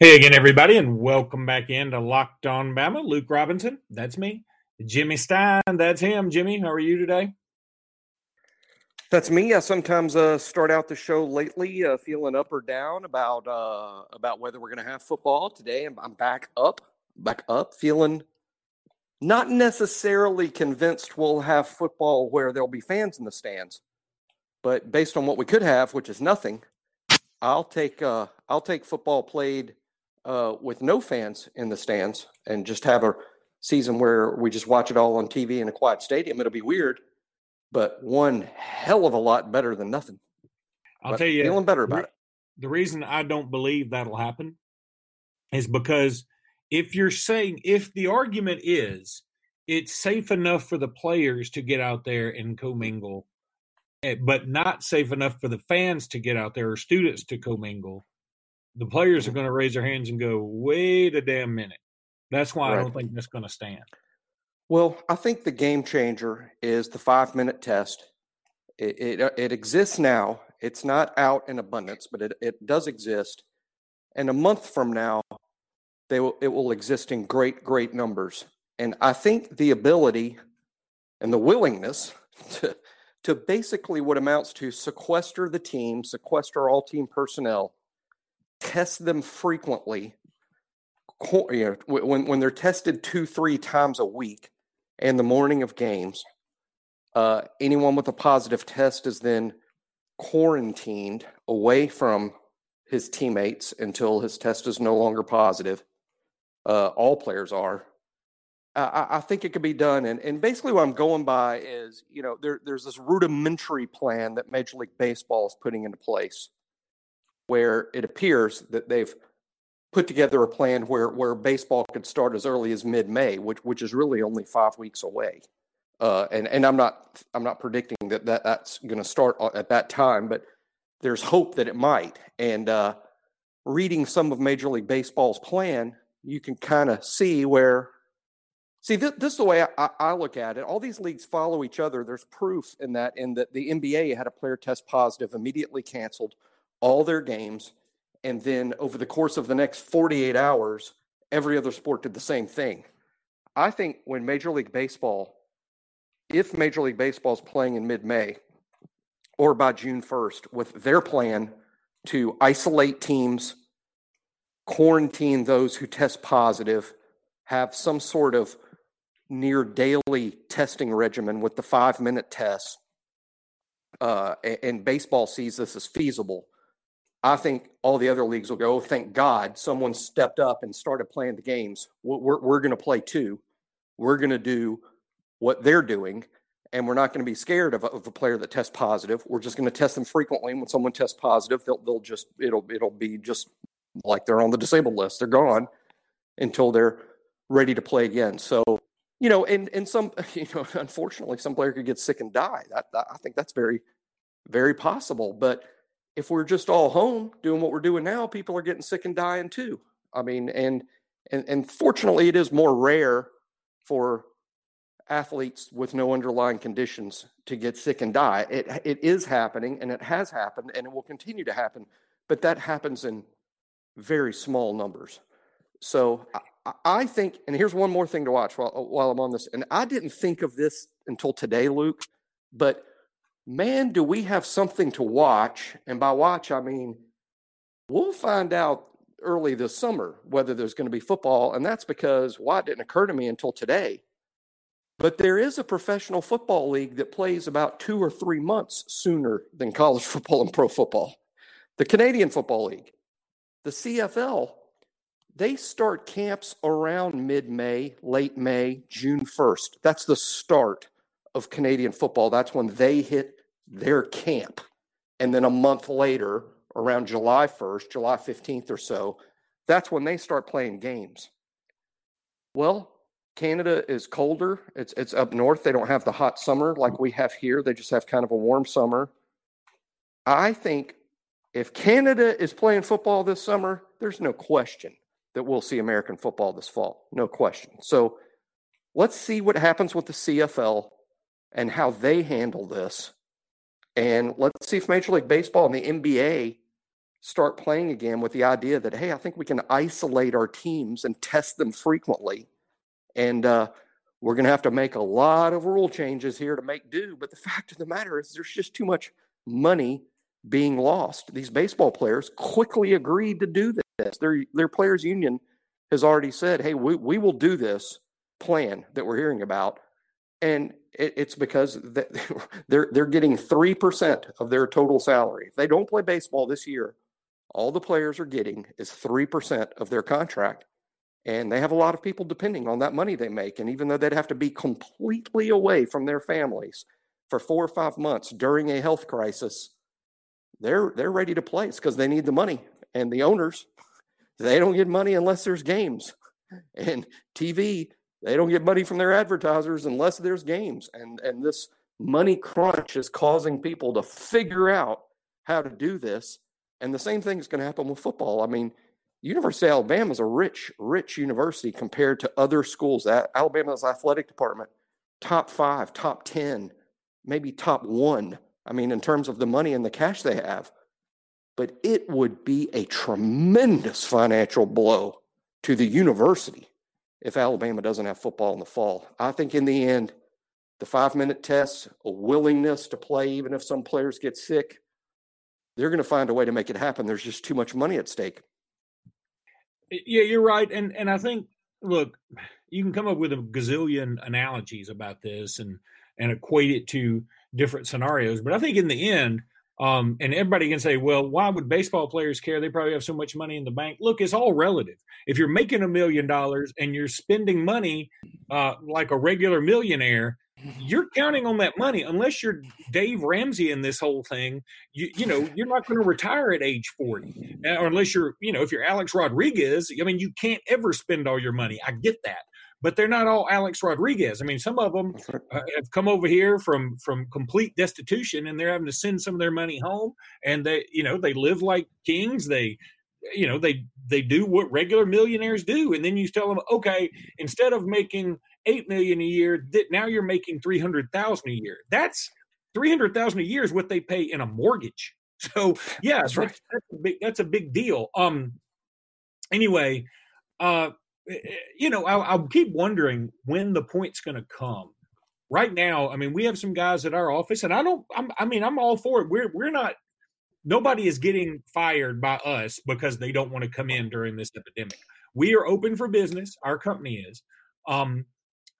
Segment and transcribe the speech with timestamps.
[0.00, 3.04] Hey again, everybody, and welcome back into Locked On Bama.
[3.04, 4.42] Luke Robinson, that's me.
[4.84, 6.30] Jimmy Stein, that's him.
[6.30, 7.32] Jimmy, how are you today?
[9.12, 9.54] That's me.
[9.54, 14.02] I sometimes uh, start out the show lately uh, feeling up or down about uh,
[14.12, 15.84] about whether we're going to have football today.
[15.84, 16.80] I'm, I'm back up,
[17.14, 18.24] back up, feeling
[19.20, 23.80] not necessarily convinced we'll have football where there'll be fans in the stands,
[24.60, 26.64] but based on what we could have, which is nothing,
[27.40, 29.76] I'll take uh, I'll take football played
[30.24, 33.14] uh, with no fans in the stands and just have a
[33.60, 36.40] season where we just watch it all on TV in a quiet stadium.
[36.40, 37.00] It'll be weird,
[37.72, 40.18] but one hell of a lot better than nothing.
[41.02, 42.10] I'll But tell you, feeling better about it.
[42.58, 44.56] the reason I don't believe that'll happen
[45.52, 46.24] is because
[46.70, 49.22] if you're saying, if the argument is
[49.66, 53.26] it's safe enough for the players to get out there and commingle,
[54.02, 57.38] eh, but not safe enough for the fans to get out there or students to
[57.38, 58.06] commingle,
[58.76, 61.78] the players are going to raise their hands and go, wait a damn minute.
[62.30, 63.82] That's why I don't think that's going to stand.
[64.68, 68.04] Well, I think the game changer is the five minute test.
[68.78, 70.40] It, it, uh, it exists now.
[70.60, 73.44] It's not out in abundance, but it, it does exist.
[74.16, 75.22] And a month from now,
[76.08, 78.46] they will, it will exist in great, great numbers.
[78.78, 80.38] And I think the ability
[81.20, 82.12] and the willingness
[82.52, 82.76] to,
[83.24, 87.74] to basically what amounts to sequester the team, sequester all team personnel,
[88.60, 90.14] test them frequently,
[91.32, 94.50] you know, when, when they're tested two, three times a week
[94.98, 96.24] and the morning of games,
[97.14, 99.52] uh, anyone with a positive test is then
[100.18, 102.32] quarantined away from
[102.86, 105.82] his teammates until his test is no longer positive.
[106.66, 107.86] Uh, all players are.
[108.76, 112.02] I- I, think it could be done, and, and basically what I'm going by is,
[112.10, 116.48] you know, there, there's this rudimentary plan that Major League Baseball is putting into place,
[117.46, 119.14] where it appears that they've
[119.92, 123.80] put together a plan where where baseball could start as early as mid-May, which which
[123.80, 125.40] is really only five weeks away.
[126.00, 129.68] Uh, and and I'm not I'm not predicting that, that that's going to start at
[129.68, 130.44] that time, but
[131.00, 132.18] there's hope that it might.
[132.38, 132.94] And uh,
[133.64, 137.90] reading some of Major League Baseball's plan, you can kind of see where.
[138.80, 140.64] See, this, this is the way I- I look at it.
[140.64, 142.04] All these leagues follow each other.
[142.04, 143.14] There's proof in that.
[143.16, 146.34] In that the NBA had a player test positive, immediately canceled
[146.84, 147.72] all their games,
[148.22, 150.92] and then over the course of the next 48 hours,
[151.32, 152.84] every other sport did the same thing.
[153.56, 155.34] I think when Major League Baseball,
[156.28, 158.36] if Major League Baseball is playing in mid May
[159.38, 161.52] or by June 1st with their plan
[162.08, 163.54] to isolate teams,
[164.66, 166.92] quarantine those who test positive,
[167.44, 168.58] have some sort of
[169.30, 172.76] near daily testing regimen with the five minute test,
[174.02, 176.44] uh, and baseball sees this as feasible.
[177.24, 180.76] I think all the other leagues will go, oh, thank God someone stepped up and
[180.76, 181.88] started playing the games.
[182.02, 183.40] We're, we're, going to play too.
[183.96, 184.78] We're going to do
[185.38, 186.24] what they're doing,
[186.74, 189.22] and we're not going to be scared of a, of a player that tests positive.
[189.26, 190.52] We're just going to test them frequently.
[190.52, 193.48] And when someone tests positive, they'll, they'll just, it'll, it'll be just
[194.04, 195.18] like they're on the disabled list.
[195.18, 195.66] They're gone
[196.36, 196.98] until they're
[197.48, 198.36] ready to play again.
[198.36, 198.62] So,
[199.18, 202.64] you know, and, and some, you know, unfortunately, some player could get sick and die.
[202.70, 203.80] That, that I think that's very,
[204.50, 205.32] very possible.
[205.32, 205.64] But
[206.16, 209.16] if we're just all home doing what we're doing now, people are getting sick and
[209.16, 209.80] dying too.
[210.12, 210.84] I mean, and
[211.30, 213.28] and and fortunately, it is more rare
[213.82, 214.24] for
[215.08, 218.46] athletes with no underlying conditions to get sick and die.
[218.50, 221.86] It it is happening, and it has happened, and it will continue to happen.
[222.28, 223.24] But that happens in
[223.96, 225.20] very small numbers.
[225.80, 226.26] So
[226.64, 229.48] I, I- think, and here's one more thing to watch while while I'm on this.
[229.52, 232.02] And I didn't think of this until today, Luke,
[232.52, 232.84] but
[233.46, 235.76] man, do we have something to watch?
[235.86, 236.96] And by watch, I mean
[237.88, 238.86] we'll find out
[239.22, 241.54] early this summer whether there's going to be football.
[241.54, 244.02] And that's because why it didn't occur to me until today.
[244.98, 249.42] But there is a professional football league that plays about two or three months sooner
[249.56, 251.16] than college football and pro football.
[251.76, 252.92] The Canadian Football League,
[253.64, 254.52] the CFL,
[255.34, 259.78] they start camps around mid May, late May, June 1st.
[259.82, 260.86] That's the start
[261.34, 262.30] of Canadian football.
[262.30, 263.40] That's when they hit
[263.74, 264.60] their camp.
[265.20, 266.44] And then a month later,
[266.76, 269.18] around July 1st, July 15th or so,
[269.66, 271.30] that's when they start playing games.
[272.54, 272.90] Well,
[273.36, 274.60] Canada is colder.
[274.76, 275.64] It's it's up north.
[275.64, 277.62] They don't have the hot summer like we have here.
[277.62, 279.10] They just have kind of a warm summer.
[280.24, 280.94] I think
[281.52, 284.94] if Canada is playing football this summer, there's no question
[285.34, 287.08] that we'll see American football this fall.
[287.10, 287.72] No question.
[287.80, 288.18] So
[288.94, 290.88] let's see what happens with the CFL
[291.52, 293.12] and how they handle this.
[293.96, 296.56] And let's see if Major League Baseball and the NBA
[297.20, 301.04] start playing again with the idea that, hey, I think we can isolate our teams
[301.04, 302.48] and test them frequently.
[303.16, 303.68] And uh,
[304.20, 307.16] we're going to have to make a lot of rule changes here to make do.
[307.18, 309.12] But the fact of the matter is, there's just too much
[309.46, 310.02] money
[310.48, 311.32] being lost.
[311.32, 314.18] These baseball players quickly agreed to do this.
[314.18, 315.40] Their, their players' union
[315.90, 318.00] has already said, hey, we, we will do this
[318.40, 319.80] plan that we're hearing about.
[320.44, 321.80] And it, it's because
[322.68, 325.46] they're, they're getting 3% of their total salary.
[325.48, 326.94] If they don't play baseball this year,
[327.54, 330.66] all the players are getting is 3% of their contract.
[331.24, 333.58] And they have a lot of people depending on that money they make.
[333.58, 336.84] And even though they'd have to be completely away from their families
[337.30, 339.70] for four or five months during a health crisis,
[340.60, 341.68] they're they're ready to play.
[341.68, 342.60] Because they need the money.
[342.92, 343.64] And the owners,
[344.38, 346.12] they don't get money unless there's games.
[346.74, 347.88] And TV,
[348.24, 350.88] they don't get money from their advertisers unless there's games.
[350.94, 351.68] And and this
[352.00, 355.04] money crunch is causing people to figure out
[355.44, 356.38] how to do this.
[356.80, 358.42] And the same thing is going to happen with football.
[358.42, 358.72] I mean,
[359.22, 363.06] University of Alabama is a rich, rich university compared to other schools.
[363.06, 364.70] Alabama's athletic department,
[365.20, 366.72] top five, top 10,
[367.24, 368.38] maybe top one.
[368.66, 370.70] I mean, in terms of the money and the cash they have.
[371.56, 375.20] But it would be a tremendous financial blow
[375.62, 376.68] to the university
[377.24, 379.08] if Alabama doesn't have football in the fall.
[379.18, 380.12] I think in the end,
[380.78, 384.78] the five minute tests, a willingness to play, even if some players get sick,
[385.76, 387.06] they're going to find a way to make it happen.
[387.06, 388.42] There's just too much money at stake.
[389.90, 391.46] Yeah, you're right, and and I think
[391.82, 392.16] look,
[392.68, 395.78] you can come up with a gazillion analogies about this and
[396.18, 397.24] and equate it to
[397.54, 399.42] different scenarios, but I think in the end,
[399.80, 402.60] um, and everybody can say, well, why would baseball players care?
[402.60, 403.98] They probably have so much money in the bank.
[404.00, 404.96] Look, it's all relative.
[405.26, 408.10] If you're making a million dollars and you're spending money
[408.50, 410.38] uh, like a regular millionaire,
[410.78, 414.62] you're counting on that money unless you're Dave Ramsey in this whole thing.
[414.92, 418.52] You you know you're not going to retire at age forty, or unless you're you
[418.52, 419.92] know if you're Alex Rodriguez.
[420.00, 421.80] I mean you can't ever spend all your money.
[421.86, 422.44] I get that,
[422.84, 424.42] but they're not all Alex Rodriguez.
[424.42, 428.60] I mean some of them uh, have come over here from from complete destitution and
[428.60, 430.12] they're having to send some of their money home,
[430.44, 432.46] and they you know they live like kings.
[432.46, 432.76] They
[433.34, 437.10] you know they they do what regular millionaires do and then you tell them okay
[437.38, 438.36] instead of making
[438.66, 442.30] 8 million a year that now you're making 300,000 a year that's
[442.74, 446.48] 300,000 a year is what they pay in a mortgage so yeah that's, right.
[446.48, 448.52] that's, that's a big that's a big deal um
[449.50, 450.04] anyway
[450.60, 450.90] uh
[451.78, 454.90] you know I'll, I'll keep wondering when the point's going to come
[455.50, 458.30] right now i mean we have some guys at our office and i don't I'm,
[458.38, 459.94] i mean i'm all for it we're we're not
[460.64, 464.50] nobody is getting fired by us because they don't want to come in during this
[464.56, 464.98] epidemic.
[465.34, 466.56] We are open for business.
[466.62, 467.42] Our company is.
[467.86, 468.24] Um,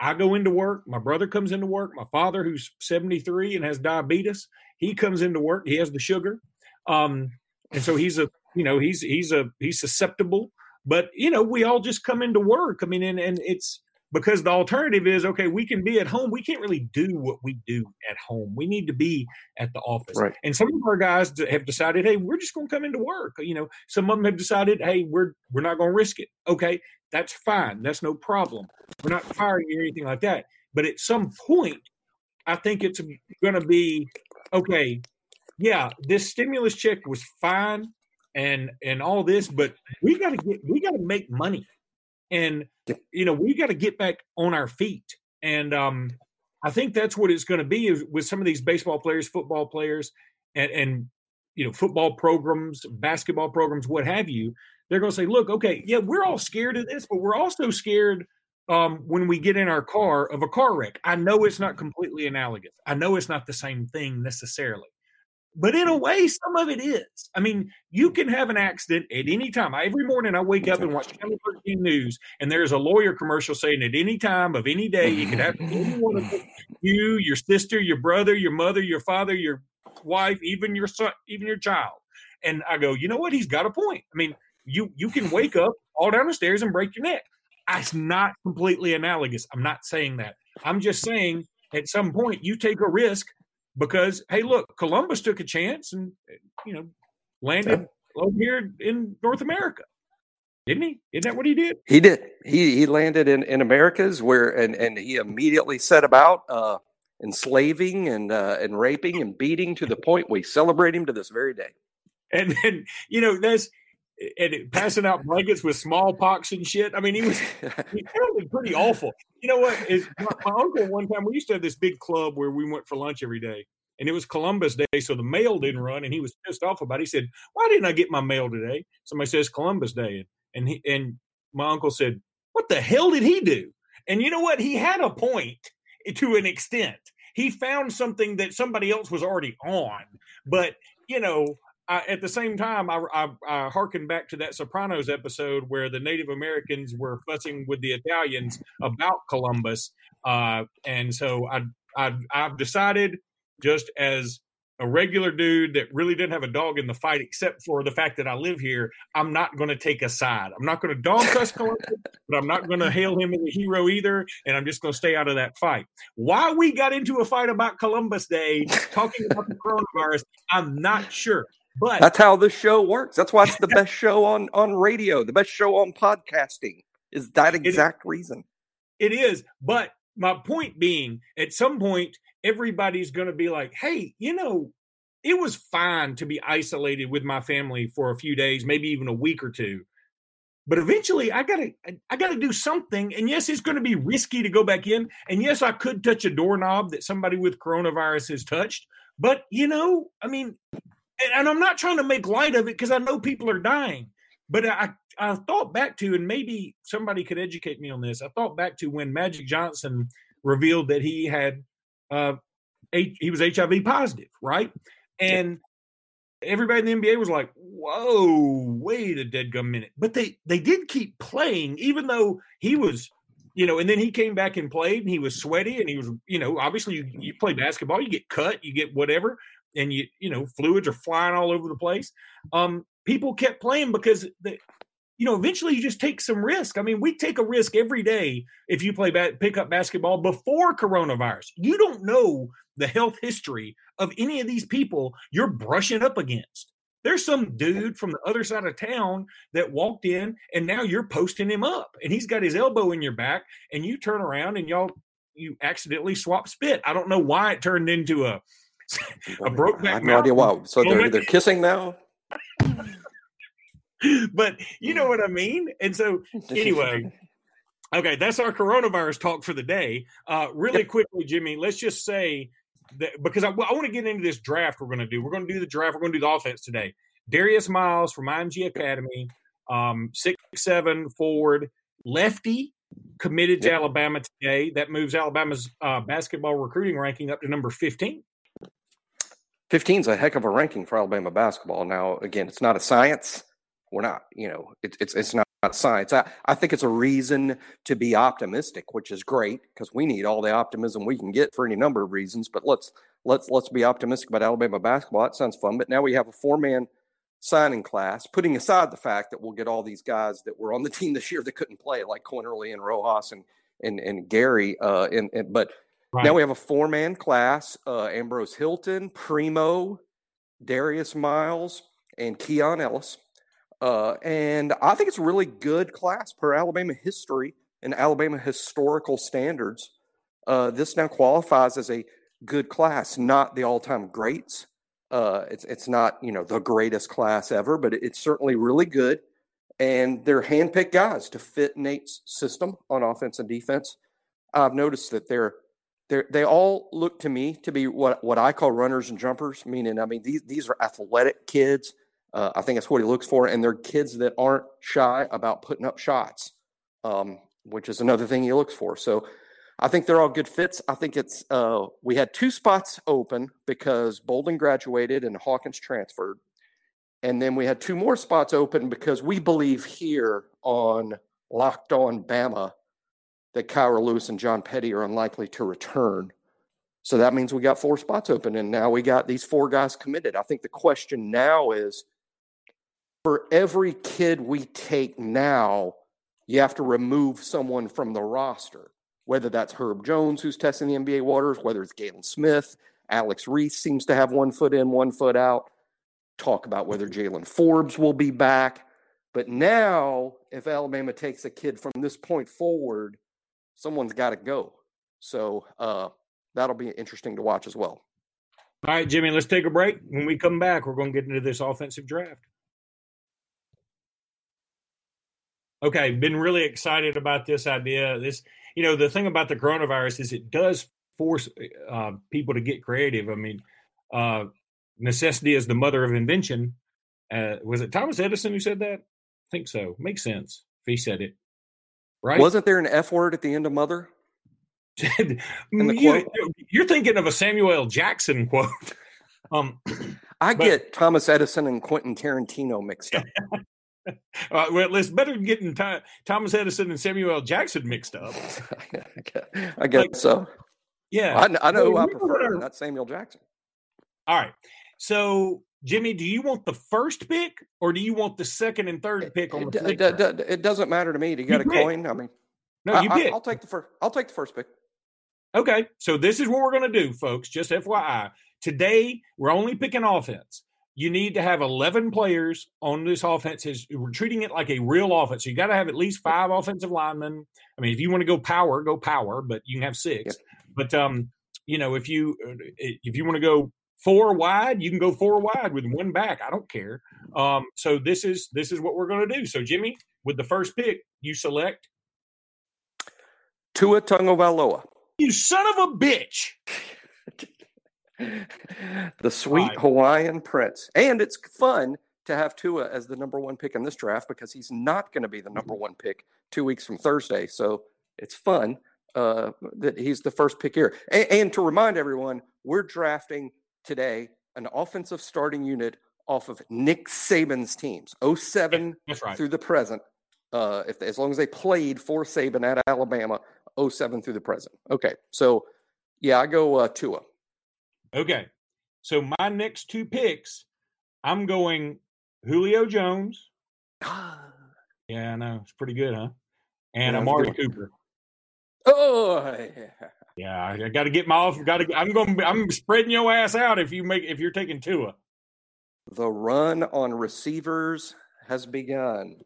[0.00, 0.82] I go into work.
[0.86, 1.92] My brother comes into work.
[1.94, 4.48] My father, who's 73 and has diabetes,
[4.78, 5.64] he comes into work.
[5.66, 6.40] He has the sugar.
[6.88, 7.30] Um,
[7.72, 10.50] and so he's a, you know, he's, he's a, he's susceptible,
[10.86, 12.80] but you know, we all just come into work.
[12.82, 13.80] I mean, and, and it's,
[14.12, 16.30] because the alternative is okay we can be at home.
[16.30, 18.54] We can't really do what we do at home.
[18.56, 19.26] We need to be
[19.58, 20.16] at the office.
[20.16, 20.36] Right.
[20.44, 23.34] and some of our guys have decided hey we're just going to come into work.
[23.38, 26.28] You know some of them have decided hey we're we're not going to risk it.
[26.46, 27.82] Okay that's fine.
[27.82, 28.66] That's no problem.
[29.02, 30.46] We're not firing you or anything like that.
[30.74, 31.80] But at some point
[32.46, 33.00] i think it's
[33.42, 34.08] going to be
[34.52, 35.00] okay
[35.58, 37.86] yeah this stimulus check was fine
[38.34, 41.66] and and all this but we got to get we got to make money.
[42.30, 42.64] And
[43.12, 45.04] you know we got to get back on our feet.
[45.42, 46.10] And um,
[46.64, 49.66] i think that's what it's going to be with some of these baseball players football
[49.66, 50.10] players
[50.54, 51.06] and, and
[51.54, 54.54] you know football programs basketball programs what have you.
[54.90, 57.70] They're going to say look okay yeah we're all scared of this but we're also
[57.70, 58.26] scared
[58.68, 60.98] um, when we get in our car of a car wreck.
[61.04, 62.72] I know it's not completely analogous.
[62.86, 64.88] I know it's not the same thing necessarily
[65.56, 66.00] but in a mm.
[66.00, 67.30] way, some of it is.
[67.34, 69.74] I mean, you can have an accident at any time.
[69.74, 73.54] Every morning I wake up and watch Channel 13 News, and there's a lawyer commercial
[73.54, 76.32] saying at any time of any day, you could have any one of
[76.80, 79.62] you, your sister, your brother, your mother, your father, your
[80.02, 81.98] wife, even your son, even your child.
[82.42, 83.32] And I go, you know what?
[83.32, 84.04] He's got a point.
[84.12, 84.34] I mean,
[84.64, 87.22] you you can wake up, all down the stairs, and break your neck.
[87.70, 89.46] It's not completely analogous.
[89.52, 90.34] I'm not saying that.
[90.64, 93.26] I'm just saying at some point you take a risk
[93.76, 96.12] because hey, look, Columbus took a chance and
[96.66, 96.86] you know
[97.42, 98.24] landed yeah.
[98.38, 99.82] here in North America.
[100.66, 101.00] Didn't he?
[101.12, 101.76] Isn't that what he did?
[101.86, 102.20] He did.
[102.44, 106.78] He he landed in, in Americas where and, and he immediately set about uh,
[107.22, 111.28] enslaving and uh, and raping and beating to the point we celebrate him to this
[111.28, 111.70] very day.
[112.32, 113.68] And then you know that's
[114.38, 116.92] and passing out blankets with smallpox and shit.
[116.94, 119.12] I mean, he was he sounded pretty awful.
[119.40, 119.90] You know what?
[119.90, 122.70] Is my, my, uncle one time we used to have this big club where we
[122.70, 123.66] went for lunch every day,
[123.98, 126.80] and it was Columbus Day, so the mail didn't run, and he was pissed off
[126.80, 127.00] about.
[127.00, 127.02] it.
[127.02, 130.82] He said, "Why didn't I get my mail today?" Somebody says Columbus Day, and he
[130.86, 131.18] and
[131.52, 132.20] my uncle said,
[132.52, 133.72] "What the hell did he do?"
[134.06, 134.60] And you know what?
[134.60, 135.70] He had a point
[136.14, 136.98] to an extent.
[137.34, 140.02] He found something that somebody else was already on,
[140.46, 140.76] but
[141.08, 141.56] you know,
[141.88, 145.90] I, at the same time, I, I, I harken back to that Sopranos episode where
[145.90, 149.92] the Native Americans were fussing with the Italians about Columbus,
[150.24, 151.62] uh, and so I,
[151.96, 153.18] I I've decided
[153.62, 154.40] just as
[154.80, 157.90] a regular dude that really didn't have a dog in the fight, except for the
[157.90, 160.50] fact that I live here, I'm not going to take a side.
[160.58, 161.86] I'm not going to dog cuss Columbus,
[162.28, 164.26] but I'm not going to hail him as a hero either.
[164.46, 165.86] And I'm just going to stay out of that fight.
[166.16, 171.12] Why we got into a fight about Columbus Day, talking about the coronavirus, I'm not
[171.12, 171.46] sure.
[171.80, 173.16] But that's how this show works.
[173.16, 176.80] That's why it's the best show on on radio, the best show on podcasting.
[177.10, 178.44] Is that exact it, reason?
[178.98, 179.44] It is.
[179.60, 184.72] But my point being, at some point, everybody's going to be like, hey, you know,
[185.22, 189.08] it was fine to be isolated with my family for a few days, maybe even
[189.08, 189.84] a week or two.
[190.66, 191.72] But eventually I gotta
[192.08, 193.14] I gotta do something.
[193.14, 195.08] And yes, it's gonna be risky to go back in.
[195.28, 198.86] And yes, I could touch a doorknob that somebody with coronavirus has touched.
[199.18, 200.56] But you know, I mean,
[201.34, 204.08] and I'm not trying to make light of it because I know people are dying.
[204.50, 208.20] But I, I thought back to, and maybe somebody could educate me on this.
[208.20, 210.08] I thought back to when Magic Johnson
[210.42, 211.64] revealed that he had,
[212.10, 212.34] uh,
[212.92, 214.70] he was HIV positive, right?
[215.18, 215.58] And
[216.42, 220.60] everybody in the NBA was like, "Whoa, wait a dead gum minute!" But they they
[220.60, 223.10] did keep playing, even though he was,
[223.54, 223.78] you know.
[223.78, 226.38] And then he came back and played, and he was sweaty, and he was, you
[226.38, 229.38] know, obviously you, you play basketball, you get cut, you get whatever,
[229.76, 232.12] and you you know fluids are flying all over the place.
[232.52, 234.58] Um, people kept playing because the,
[235.18, 236.78] you know eventually you just take some risk.
[236.78, 240.18] I mean, we take a risk every day if you play ba- pick up basketball
[240.18, 241.48] before coronavirus.
[241.56, 246.72] You don't know the health history of any of these people you're brushing up against.
[247.04, 251.06] There's some dude from the other side of town that walked in and now you're
[251.06, 254.56] posting him up and he's got his elbow in your back and you turn around
[254.56, 254.90] and y'all
[255.34, 256.80] you accidentally swap spit.
[256.84, 258.40] I don't know why it turned into a
[259.44, 259.86] a broke back.
[259.86, 260.60] I have no idea why.
[260.64, 261.96] So they're they're kissing now.
[264.32, 265.68] but you know what I mean.
[265.80, 267.12] And so anyway,
[267.94, 270.06] okay, that's our coronavirus talk for the day.
[270.26, 270.88] Uh, really yep.
[270.88, 272.50] quickly, Jimmy, let's just say
[272.98, 275.22] that because I, I want to get into this draft we're going to do.
[275.22, 275.94] We're going to do the draft.
[275.94, 276.94] We're going to do the offense today.
[277.28, 279.28] Darius Miles from IMG Academy,
[279.70, 281.70] um, six seven forward,
[282.04, 282.74] lefty,
[283.18, 283.72] committed to.
[283.72, 284.70] Alabama today.
[284.70, 288.22] That moves Alabama's uh, basketball recruiting ranking up to number fifteen.
[289.70, 291.84] 15 is a heck of a ranking for Alabama basketball.
[291.84, 293.44] Now, again, it's not a science.
[293.90, 296.12] We're not, you know, it, it's it's not science.
[296.12, 300.24] I, I think it's a reason to be optimistic, which is great because we need
[300.24, 302.48] all the optimism we can get for any number of reasons.
[302.48, 302.92] But let's
[303.24, 305.22] let's let's be optimistic about Alabama basketball.
[305.22, 305.78] That sounds fun.
[305.78, 306.88] But now we have a four man
[307.40, 310.82] signing class, putting aside the fact that we'll get all these guys that were on
[310.82, 313.44] the team this year that couldn't play, like Quinerly and Rojas and
[313.82, 314.78] and and Gary.
[314.80, 315.70] Uh, and, and but
[316.14, 316.26] Right.
[316.26, 319.98] Now we have a four man class uh, Ambrose Hilton, Primo,
[320.64, 321.82] Darius Miles,
[322.16, 323.18] and Keon Ellis.
[323.82, 329.18] Uh, and I think it's a really good class per Alabama history and Alabama historical
[329.18, 329.90] standards.
[330.46, 332.04] Uh, this now qualifies as a
[332.44, 334.68] good class, not the all time greats.
[335.10, 339.18] Uh, it's, it's not, you know, the greatest class ever, but it's certainly really good.
[339.80, 343.96] And they're handpicked guys to fit Nate's system on offense and defense.
[344.52, 345.54] I've noticed that they're
[346.30, 349.64] they all look to me to be what what I call runners and jumpers.
[349.66, 351.94] Meaning, I mean these these are athletic kids.
[352.32, 355.62] Uh, I think that's what he looks for, and they're kids that aren't shy about
[355.62, 356.52] putting up shots,
[357.04, 358.96] um, which is another thing he looks for.
[358.96, 359.26] So.
[359.76, 360.80] I think they're all good fits.
[360.86, 366.38] I think it's uh, we had two spots open because Bolden graduated and Hawkins transferred,
[367.24, 371.14] and then we had two more spots open because we believe here on
[371.50, 372.70] Locked On Bama
[373.54, 376.32] that Kira Lewis and John Petty are unlikely to return.
[377.02, 379.96] So that means we got four spots open, and now we got these four guys
[379.96, 380.36] committed.
[380.36, 382.04] I think the question now is
[383.22, 385.94] for every kid we take now,
[386.46, 388.90] you have to remove someone from the roster,
[389.24, 392.76] whether that's Herb Jones, who's testing the NBA waters, whether it's Galin Smith,
[393.10, 395.70] Alex Reese seems to have one foot in, one foot out.
[396.38, 398.86] Talk about whether Jaylen Forbes will be back.
[399.32, 403.16] But now, if Alabama takes a kid from this point forward,
[403.76, 404.72] someone's got to go.
[405.20, 406.08] So uh,
[406.54, 408.04] that'll be interesting to watch as well.
[408.86, 409.98] All right, Jimmy, let's take a break.
[410.08, 412.40] When we come back, we're going to get into this offensive draft.
[415.82, 418.18] Okay, been really excited about this idea.
[418.18, 418.42] This,
[418.74, 421.48] you know, the thing about the coronavirus is it does force
[421.90, 423.28] uh, people to get creative.
[423.28, 423.62] I mean,
[424.12, 424.44] uh,
[424.98, 426.74] necessity is the mother of invention.
[427.32, 429.00] Uh, was it Thomas Edison who said that?
[429.00, 429.96] I think so.
[429.98, 431.36] Makes sense if he said it.
[432.24, 432.40] Right?
[432.40, 434.08] Wasn't there an F word at the end of mother?
[435.18, 435.38] you,
[436.10, 437.86] are thinking of a Samuel L.
[437.86, 438.70] Jackson quote.
[439.52, 439.78] Um,
[440.40, 443.24] I but, get Thomas Edison and Quentin Tarantino mixed up.
[444.50, 445.74] Uh, well, it's better than getting
[446.26, 447.40] Thomas Edison and Samuel L.
[447.40, 448.34] Jackson mixed up.
[449.78, 450.46] I guess like, so.
[451.10, 453.40] Yeah, I, I know who I prefer, not Samuel Jackson.
[454.26, 454.52] All right,
[454.98, 459.02] so Jimmy, do you want the first pick or do you want the second and
[459.02, 459.88] third pick on the?
[459.88, 461.34] It, it, it, it doesn't matter to me.
[461.34, 461.82] Do you got you a pick.
[461.82, 462.06] coin?
[462.06, 462.28] I mean,
[462.86, 463.32] no, you I, pick.
[463.32, 463.88] I'll take the first.
[464.00, 464.66] I'll take the first pick.
[465.54, 467.48] Okay, so this is what we're going to do, folks.
[467.48, 470.64] Just FYI, today we're only picking offense.
[470.96, 473.66] You need to have 11 players on this offense.
[473.90, 475.44] We're treating it like a real offense.
[475.44, 477.46] So you got to have at least five offensive linemen.
[477.76, 480.24] I mean, if you want to go power, go power, but you can have six.
[480.26, 480.34] Yep.
[480.76, 481.30] But um,
[481.66, 485.12] you know, if you uh, if you want to go four wide, you can go
[485.12, 486.40] four wide with one back.
[486.46, 487.02] I don't care.
[487.34, 489.46] Um, so this is this is what we're going to do.
[489.46, 491.88] So Jimmy, with the first pick, you select
[493.74, 494.84] Tua Tagovailoa.
[495.18, 496.50] You son of a bitch.
[499.18, 499.78] the sweet right.
[499.78, 500.88] Hawaiian prince.
[500.94, 501.96] And it's fun
[502.26, 505.22] to have Tua as the number one pick in this draft because he's not going
[505.22, 507.46] to be the number one pick two weeks from Thursday.
[507.46, 507.82] So
[508.18, 508.78] it's fun
[509.14, 510.94] uh, that he's the first pick here.
[511.10, 513.50] And, and to remind everyone, we're drafting
[513.84, 519.36] today an offensive starting unit off of Nick Saban's teams, 07 right.
[519.36, 520.00] through the present.
[520.52, 523.40] Uh, if as long as they played for Saban at Alabama,
[523.78, 524.74] 07 through the present.
[524.90, 525.64] Okay, so
[526.20, 527.20] yeah, I go uh, Tua.
[528.14, 528.46] Okay,
[529.02, 530.64] so my next two picks,
[531.24, 531.98] I'm going
[532.44, 533.50] Julio Jones.
[534.02, 536.28] yeah, I know it's pretty good, huh?
[536.94, 537.90] And yeah, Amari Cooper.
[538.86, 540.08] Oh, yeah.
[540.36, 541.62] Yeah, I, I got to get my off.
[541.64, 541.94] Got to.
[541.94, 542.40] I'm going.
[542.42, 545.14] I'm spreading your ass out if you make if you're taking Tua.
[546.10, 548.14] The run on receivers
[548.48, 549.36] has begun.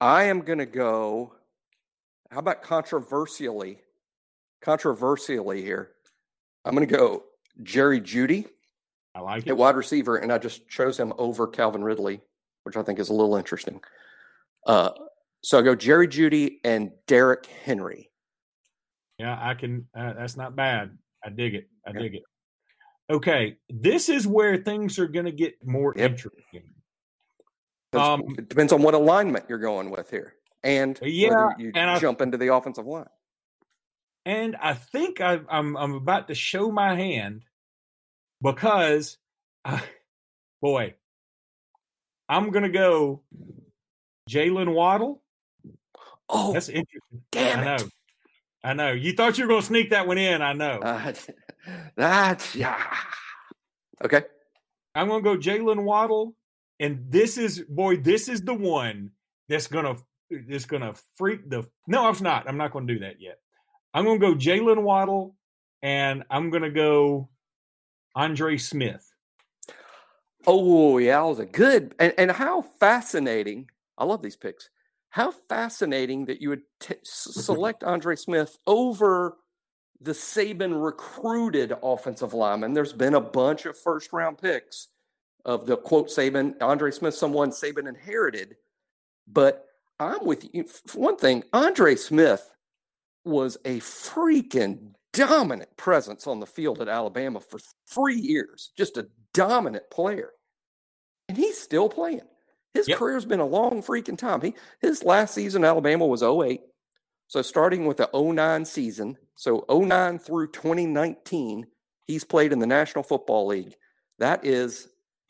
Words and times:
I 0.00 0.24
am 0.24 0.40
going 0.40 0.58
to 0.58 0.66
go 0.66 1.34
how 2.30 2.38
about 2.38 2.62
controversially? 2.62 3.78
Controversially 4.62 5.62
here, 5.62 5.92
I'm 6.64 6.74
going 6.74 6.86
to 6.86 6.94
go 6.94 7.24
Jerry 7.62 8.00
Jeudy. 8.00 8.46
I 9.14 9.20
like 9.20 9.46
it. 9.46 9.50
At 9.50 9.56
wide 9.56 9.74
receiver, 9.74 10.16
and 10.16 10.32
I 10.32 10.38
just 10.38 10.68
chose 10.68 10.98
him 10.98 11.12
over 11.18 11.46
Calvin 11.46 11.82
Ridley, 11.82 12.20
which 12.64 12.76
I 12.76 12.82
think 12.82 12.98
is 12.98 13.08
a 13.08 13.14
little 13.14 13.36
interesting. 13.36 13.80
Uh, 14.66 14.90
so 15.42 15.58
I 15.58 15.62
go 15.62 15.74
Jerry 15.74 16.06
Jeudy 16.06 16.58
and 16.62 16.92
Derrick 17.06 17.46
Henry. 17.46 18.09
Yeah, 19.20 19.38
I 19.38 19.52
can. 19.52 19.86
Uh, 19.94 20.14
that's 20.14 20.38
not 20.38 20.56
bad. 20.56 20.96
I 21.22 21.28
dig 21.28 21.54
it. 21.54 21.68
I 21.86 21.92
dig 21.92 22.14
it. 22.14 22.22
Okay, 23.10 23.58
this 23.68 24.08
is 24.08 24.26
where 24.26 24.56
things 24.56 24.98
are 24.98 25.08
going 25.08 25.26
to 25.26 25.32
get 25.32 25.54
more 25.62 25.92
yep. 25.94 26.12
interesting. 26.12 26.62
Um, 27.92 28.22
it 28.38 28.48
depends 28.48 28.72
on 28.72 28.82
what 28.82 28.94
alignment 28.94 29.44
you're 29.48 29.58
going 29.58 29.90
with 29.90 30.08
here 30.08 30.36
and 30.62 30.98
yeah, 31.02 31.50
you 31.58 31.70
and 31.74 32.00
jump 32.00 32.22
I, 32.22 32.24
into 32.24 32.38
the 32.38 32.54
offensive 32.54 32.86
line. 32.86 33.04
And 34.24 34.56
I 34.56 34.72
think 34.72 35.20
I, 35.20 35.34
am 35.34 35.46
I'm, 35.50 35.76
I'm 35.76 35.94
about 35.94 36.28
to 36.28 36.34
show 36.34 36.70
my 36.70 36.94
hand 36.94 37.42
because, 38.40 39.18
I, 39.66 39.82
boy, 40.62 40.94
I'm 42.26 42.52
gonna 42.52 42.70
go 42.70 43.20
Jalen 44.30 44.72
Waddle. 44.72 45.22
Oh, 46.30 46.54
that's 46.54 46.70
interesting. 46.70 47.22
Damn 47.32 47.58
I 47.58 47.64
know. 47.64 47.74
It. 47.74 47.92
I 48.62 48.74
know. 48.74 48.92
You 48.92 49.12
thought 49.12 49.38
you 49.38 49.44
were 49.44 49.48
gonna 49.48 49.62
sneak 49.62 49.90
that 49.90 50.06
one 50.06 50.18
in. 50.18 50.42
I 50.42 50.52
know. 50.52 50.80
Uh, 50.80 51.12
that's 51.96 52.54
yeah. 52.54 52.82
Okay. 54.02 54.22
I'm 54.94 55.08
gonna 55.08 55.22
go 55.22 55.36
Jalen 55.36 55.84
Waddle, 55.84 56.34
and 56.78 57.06
this 57.08 57.38
is 57.38 57.62
boy, 57.68 57.96
this 57.96 58.28
is 58.28 58.42
the 58.42 58.54
one 58.54 59.12
that's 59.48 59.66
gonna 59.66 59.96
it's 60.30 60.66
going 60.66 60.82
to 60.82 60.94
freak 61.16 61.48
the. 61.48 61.68
No, 61.86 62.06
I'm 62.06 62.22
not. 62.22 62.48
I'm 62.48 62.56
not 62.56 62.72
going 62.72 62.86
to 62.86 62.94
do 62.94 63.00
that 63.00 63.20
yet. 63.20 63.38
I'm 63.92 64.04
going 64.04 64.20
to 64.20 64.26
go 64.26 64.34
Jalen 64.34 64.82
Waddle, 64.82 65.34
and 65.82 66.24
I'm 66.30 66.50
going 66.50 66.62
to 66.62 66.70
go 66.70 67.28
Andre 68.14 68.56
Smith. 68.56 69.06
Oh 70.46 70.96
yeah, 70.98 71.20
that 71.20 71.26
was 71.26 71.38
a 71.38 71.44
good 71.44 71.94
and 71.98 72.14
and 72.16 72.30
how 72.30 72.62
fascinating. 72.62 73.68
I 73.98 74.04
love 74.04 74.22
these 74.22 74.36
picks. 74.36 74.70
How 75.10 75.32
fascinating 75.48 76.26
that 76.26 76.40
you 76.40 76.50
would 76.50 76.62
t- 76.80 76.94
select 77.04 77.84
Andre 77.84 78.16
Smith 78.16 78.58
over 78.66 79.36
the 80.00 80.12
Saban 80.12 80.82
recruited 80.82 81.74
offensive 81.82 82.32
lineman. 82.32 82.72
There's 82.72 82.92
been 82.92 83.14
a 83.14 83.20
bunch 83.20 83.66
of 83.66 83.76
first 83.76 84.12
round 84.12 84.38
picks 84.38 84.88
of 85.44 85.66
the 85.66 85.76
quote 85.76 86.08
Saban 86.08 86.54
Andre 86.60 86.90
Smith, 86.90 87.14
someone 87.14 87.50
Saban 87.50 87.88
inherited, 87.88 88.56
but 89.26 89.66
I'm 89.98 90.24
with 90.24 90.48
you. 90.54 90.64
For 90.64 90.98
one 90.98 91.16
thing, 91.16 91.44
Andre 91.52 91.94
Smith 91.94 92.50
was 93.24 93.58
a 93.64 93.80
freaking 93.80 94.94
dominant 95.12 95.76
presence 95.76 96.26
on 96.26 96.40
the 96.40 96.46
field 96.46 96.80
at 96.80 96.88
Alabama 96.88 97.40
for 97.40 97.58
three 97.88 98.18
years, 98.18 98.72
just 98.76 98.96
a 98.96 99.08
dominant 99.34 99.90
player. 99.90 100.30
And 101.28 101.36
he's 101.36 101.58
still 101.58 101.88
playing. 101.88 102.22
His 102.74 102.88
yep. 102.88 102.98
career's 102.98 103.24
been 103.24 103.40
a 103.40 103.46
long 103.46 103.82
freaking 103.82 104.18
time. 104.18 104.40
He 104.40 104.54
his 104.80 105.02
last 105.04 105.34
season 105.34 105.64
Alabama 105.64 106.06
was 106.06 106.22
08. 106.22 106.60
So 107.28 107.42
starting 107.42 107.86
with 107.86 107.98
the 107.98 108.10
09 108.12 108.64
season, 108.64 109.16
so 109.36 109.64
09 109.70 110.18
through 110.18 110.48
2019, 110.48 111.66
he's 112.06 112.24
played 112.24 112.52
in 112.52 112.58
the 112.58 112.66
National 112.66 113.04
Football 113.04 113.46
League. 113.46 113.76
That 114.18 114.44
is, 114.44 114.88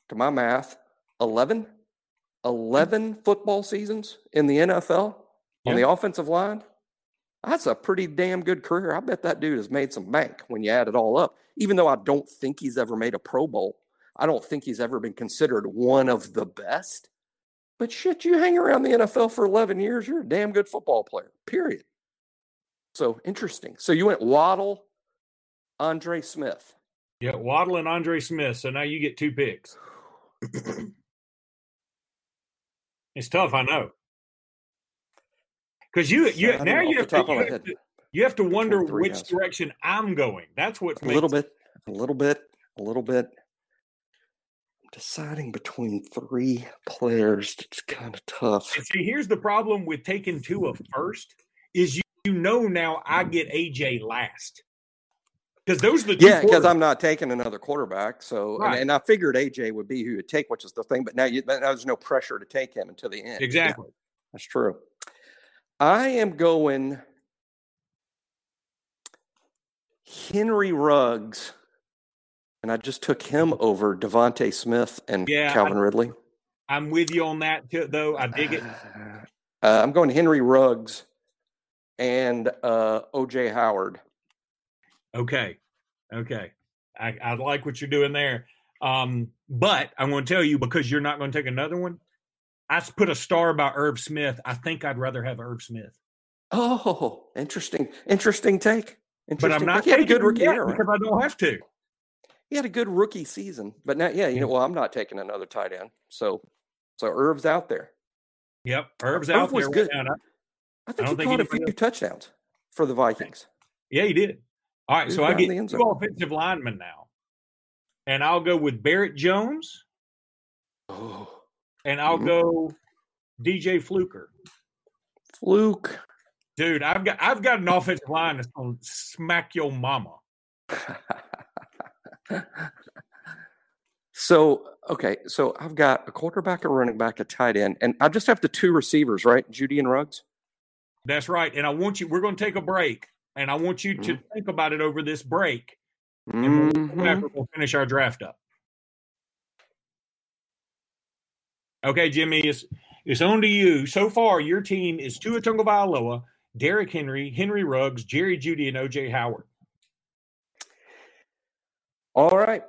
to 0.09 0.15
my 0.15 0.31
math, 0.31 0.77
11 1.21 1.67
11 2.45 3.17
football 3.17 3.63
seasons 3.63 4.17
in 4.33 4.47
the 4.47 4.57
NFL 4.57 5.15
on 5.67 5.77
the 5.77 5.87
offensive 5.87 6.29
line. 6.29 6.63
That's 7.47 7.67
a 7.67 7.75
pretty 7.75 8.07
damn 8.07 8.43
good 8.43 8.63
career. 8.63 8.95
I 8.95 9.01
bet 9.01 9.23
that 9.23 9.41
dude 9.41 9.59
has 9.59 9.71
made 9.71 9.93
some 9.93 10.11
bank 10.11 10.43
when 10.49 10.63
you 10.63 10.71
add 10.71 10.89
it 10.89 10.97
all 10.97 11.19
up. 11.19 11.35
Even 11.57 11.77
though 11.77 11.89
I 11.89 11.97
don't 11.97 12.27
think 12.29 12.61
he's 12.61 12.79
ever 12.79 12.97
made 12.97 13.15
a 13.15 13.19
Pro 13.19 13.47
Bowl, 13.47 13.77
I 14.17 14.25
don't 14.25 14.45
think 14.45 14.65
he's 14.65 14.81
ever 14.81 15.01
been 15.01 15.13
considered 15.13 15.67
one 15.67 16.09
of 16.09 16.33
the 16.33 16.47
best. 16.47 17.10
But 17.81 17.91
shit, 17.91 18.27
you 18.27 18.37
hang 18.37 18.59
around 18.59 18.83
the 18.83 18.91
NFL 18.91 19.33
for 19.33 19.47
11 19.47 19.81
years, 19.81 20.07
you're 20.07 20.21
a 20.21 20.29
damn 20.29 20.53
good 20.53 20.69
football 20.69 21.03
player, 21.03 21.33
period. 21.47 21.83
So 22.95 23.19
interesting. 23.25 23.77
So 23.79 23.93
you 23.93 24.05
went 24.05 24.21
Waddle, 24.21 24.85
Andre 25.81 26.21
Smith. 26.21 26.75
Yeah, 27.21 27.37
Waddle 27.37 27.77
and 27.77 27.89
Andre 27.89 28.21
Smith. 28.21 28.59
So 28.59 28.69
now 28.69 28.83
you 28.83 29.01
get 29.01 29.17
two 29.17 29.33
picks. 29.33 29.77
It's 33.17 33.29
tough, 33.29 33.55
I 33.55 33.63
know. 33.63 33.91
Because 35.93 36.13
you, 36.13 36.29
you 36.29 36.57
now 36.59 36.81
you 36.81 36.99
have, 36.99 37.09
to, 37.09 37.25
you, 37.27 37.39
have 37.51 37.65
to, 37.65 37.75
you 38.13 38.23
have 38.23 38.37
to 38.37 38.45
wonder 38.45 38.85
which 38.85 39.15
guys. 39.15 39.23
direction 39.25 39.73
I'm 39.83 40.15
going. 40.15 40.47
That's 40.57 40.81
what's 40.81 41.03
a 41.03 41.07
little 41.07 41.29
bit, 41.29 41.51
a 41.89 41.91
little 41.91 42.15
bit, 42.15 42.41
a 42.79 42.83
little 42.83 43.03
bit. 43.03 43.29
Deciding 44.93 45.53
between 45.53 46.03
three 46.05 46.67
players. 46.87 47.55
It's 47.61 47.81
kind 47.83 48.15
of 48.15 48.27
tough. 48.27 48.77
And 48.77 48.85
see, 48.85 49.05
here's 49.05 49.29
the 49.29 49.37
problem 49.37 49.87
with 49.87 50.03
taking 50.03 50.41
two 50.41 50.67
of 50.67 50.81
first 50.93 51.35
is 51.75 51.97
you, 51.97 52.03
you 52.25 52.33
know 52.33 52.67
now 52.67 53.03
I 53.07 53.23
get 53.25 53.53
AJ 53.53 54.03
last. 54.03 54.65
Because 55.65 55.81
those 55.81 56.05
are 56.05 56.09
the 56.09 56.17
two 56.17 56.27
Yeah, 56.27 56.41
because. 56.41 56.65
I'm 56.65 56.81
not 56.81 56.99
taking 56.99 57.31
another 57.31 57.59
quarterback. 57.59 58.23
So, 58.23 58.55
and- 58.55 58.63
Right. 58.65 58.81
and, 58.81 58.91
I 58.91 58.99
figured 58.99 59.37
AJ 59.37 59.73
would 59.73 59.87
be 59.87 60.03
who 60.03 60.13
you'd 60.13 60.29
take, 60.29 60.51
which 60.51 60.65
is 60.65 60.73
the 60.73 60.83
thing. 60.83 61.05
But 61.05 61.15
now, 61.15 61.27
you, 61.27 61.43
now 61.47 61.61
there's 61.61 61.87
no 61.87 61.97
pressure 61.97 62.39
to 62.41 62.45
take 62.45 62.75
him 62.75 62.89
until 62.89 63.11
the 63.11 63.23
end. 63.23 63.41
Yeah, 63.41 63.47
exactly. 63.47 63.91
that's 64.33 64.45
true. 64.45 64.77
I 65.79 66.09
am 66.09 66.37
going 66.37 66.99
Henry 70.33 70.73
Ruggs, 70.73 71.53
and 72.63 72.71
I 72.71 72.77
just 72.77 73.03
took 73.03 73.23
him 73.23 73.55
over 73.59 73.97
DeVonta 73.97 74.53
Smith 74.53 75.01
and 75.09 75.29
Yeah, 75.29 75.51
I- 75.51 75.55
Calvin 75.55 75.79
Ridley. 75.79 76.13
I'm 76.69 76.91
with 76.91 77.11
you 77.13 77.25
on 77.25 77.41
that 77.41 77.69
too, 77.71 77.89
though. 77.91 78.17
I 78.17 78.27
dig 78.29 78.53
it. 78.55 78.63
Uh, 79.63 79.79
I'm 79.83 79.93
going 79.93 80.09
Henry 80.09 80.41
Ruggs 80.41 81.05
and 81.99 82.49
uh, 82.63 83.01
OJ 83.13 83.53
Howard. 83.53 84.01
Okay. 85.15 85.59
Okay. 86.11 86.53
I, 86.99 87.19
I 87.23 87.35
like 87.35 87.67
what 87.67 87.79
you're 87.79 87.91
doing 87.91 88.15
there. 88.15 88.47
Um, 88.81 89.29
but 89.51 89.91
I'm 89.99 90.09
going 90.09 90.25
to 90.25 90.33
tell 90.35 90.43
you 90.43 90.59
because 90.59 90.91
you're 90.91 91.03
not 91.03 91.19
going 91.19 91.31
to 91.31 91.39
take 91.39 91.47
another 91.47 91.77
one. 91.77 91.99
I 92.71 92.81
put 92.81 93.11
a 93.11 93.15
star 93.15 93.53
by 93.53 93.71
Irv 93.75 94.01
Smith. 94.01 94.41
I 94.47 94.55
think 94.55 94.83
I'd 94.83 94.97
rather 94.97 95.23
have 95.25 95.41
Irv 95.41 95.61
Smith, 95.63 95.93
Oh, 96.51 97.27
interesting, 97.37 97.89
interesting 98.07 98.59
take. 98.59 98.97
but 99.29 99.53
I'm 99.53 99.67
not 99.67 99.85
taking 99.85 100.07
good 100.07 100.39
year. 100.39 100.65
because 100.65 100.87
I 100.91 100.97
don't 100.97 101.21
have 101.21 101.37
to. 101.37 101.59
He 102.51 102.57
had 102.57 102.65
a 102.65 102.69
good 102.69 102.89
rookie 102.89 103.25
season, 103.25 103.75
but 103.85 103.97
now, 103.97 104.09
yeah, 104.09 104.27
you 104.29 104.41
know, 104.41 104.49
well, 104.49 104.63
I'm 104.63 104.75
not 104.75 104.93
taking 104.93 105.21
another 105.21 105.47
tight 105.47 105.73
end, 105.73 105.91
so 106.09 106.43
so 106.97 107.07
Irv's 107.07 107.47
out 107.47 107.69
there. 107.69 107.93
Yep, 108.65 108.89
Irv's 109.03 109.31
Irv 109.31 109.37
out 109.37 109.53
was 109.53 109.65
there 109.65 109.73
good. 109.87 109.91
right 109.95 110.07
I- 110.09 110.15
I 110.89 110.93
think 110.93 111.07
don't 111.07 111.11
he 111.11 111.17
think 111.17 111.31
caught 111.31 111.41
a 111.41 111.45
few 111.45 111.73
touchdowns 111.73 112.31
for 112.73 112.85
the 112.87 112.95
Vikings. 112.95 113.47
Yeah, 113.91 114.05
he 114.05 114.13
did. 114.13 114.43
All 114.89 114.99
right, 114.99 115.07
He 115.09 115.15
so 115.15 115.23
I 115.23 115.35
get 115.35 115.69
two 115.69 115.81
offensive 115.83 116.33
linemen 116.33 116.79
now, 116.79 117.07
and 118.07 118.25
I'll 118.25 118.41
go 118.41 118.57
with 118.57 118.83
Barrett 118.83 119.15
Jones, 119.15 119.85
Oh, 120.89 121.43
and 121.85 122.01
I'll 122.01 122.19
Mhm. 122.19 122.27
go 122.27 122.75
DJ 123.41 123.79
Fluker. 123.79 124.33
fluke. 125.35 126.01
Dude, 126.57 126.83
I've 126.83 127.05
got 127.05 127.23
I've 127.23 127.41
got 127.43 127.61
an 127.61 127.69
offensive 127.69 128.09
line 128.09 128.37
that's 128.37 128.49
to 128.49 128.77
smack 128.81 129.55
your 129.55 129.71
mama. 129.71 130.17
so 134.13 134.67
okay, 134.89 135.17
so 135.27 135.55
I've 135.59 135.75
got 135.75 136.09
a 136.09 136.13
quarterback, 136.13 136.65
a 136.65 136.69
running 136.69 136.99
back, 136.99 137.21
a 137.21 137.25
tight 137.25 137.57
end, 137.57 137.77
and 137.81 137.95
I 138.01 138.09
just 138.09 138.27
have 138.27 138.41
the 138.41 138.49
two 138.49 138.73
receivers, 138.73 139.25
right? 139.25 139.49
Jeudy 139.51 139.79
and 139.79 139.91
Ruggs. 139.91 140.23
That's 141.05 141.29
right. 141.29 141.55
And 141.55 141.67
I 141.67 141.71
want 141.71 142.01
you. 142.01 142.09
We're 142.09 142.21
going 142.21 142.37
to 142.37 142.45
take 142.45 142.57
a 142.57 142.61
break, 142.61 143.07
and 143.37 143.51
I 143.51 143.55
want 143.55 143.85
you 143.85 143.95
to 143.95 144.19
think 144.35 144.49
about 144.49 144.73
it 144.73 144.81
over 144.81 145.03
this 145.03 145.23
break, 145.23 145.79
and 146.33 146.43
we'll, 146.77 146.87
back, 147.05 147.19
Mhm. 147.19 147.31
we'll 147.35 147.49
finish 147.55 147.75
our 147.75 147.87
draft 147.87 148.23
up. 148.23 148.37
Okay, 151.85 152.11
Jimmy, 152.11 152.41
it's 152.41 152.65
it's 153.07 153.23
on 153.23 153.41
to 153.41 153.49
you. 153.49 153.87
So 153.87 154.11
far, 154.11 154.41
your 154.41 154.61
team 154.61 155.01
is 155.01 155.19
Tua 155.19 155.41
Tagovailoa, 155.41 156.23
Derrick 156.57 156.91
Henry, 156.91 157.31
Henry 157.31 157.65
Ruggs, 157.65 158.05
Jerry 158.05 158.37
Jeudy, 158.37 158.69
and 158.69 158.77
OJ 158.77 159.11
Howard. 159.11 159.45
All 162.15 162.31
right. 162.31 162.63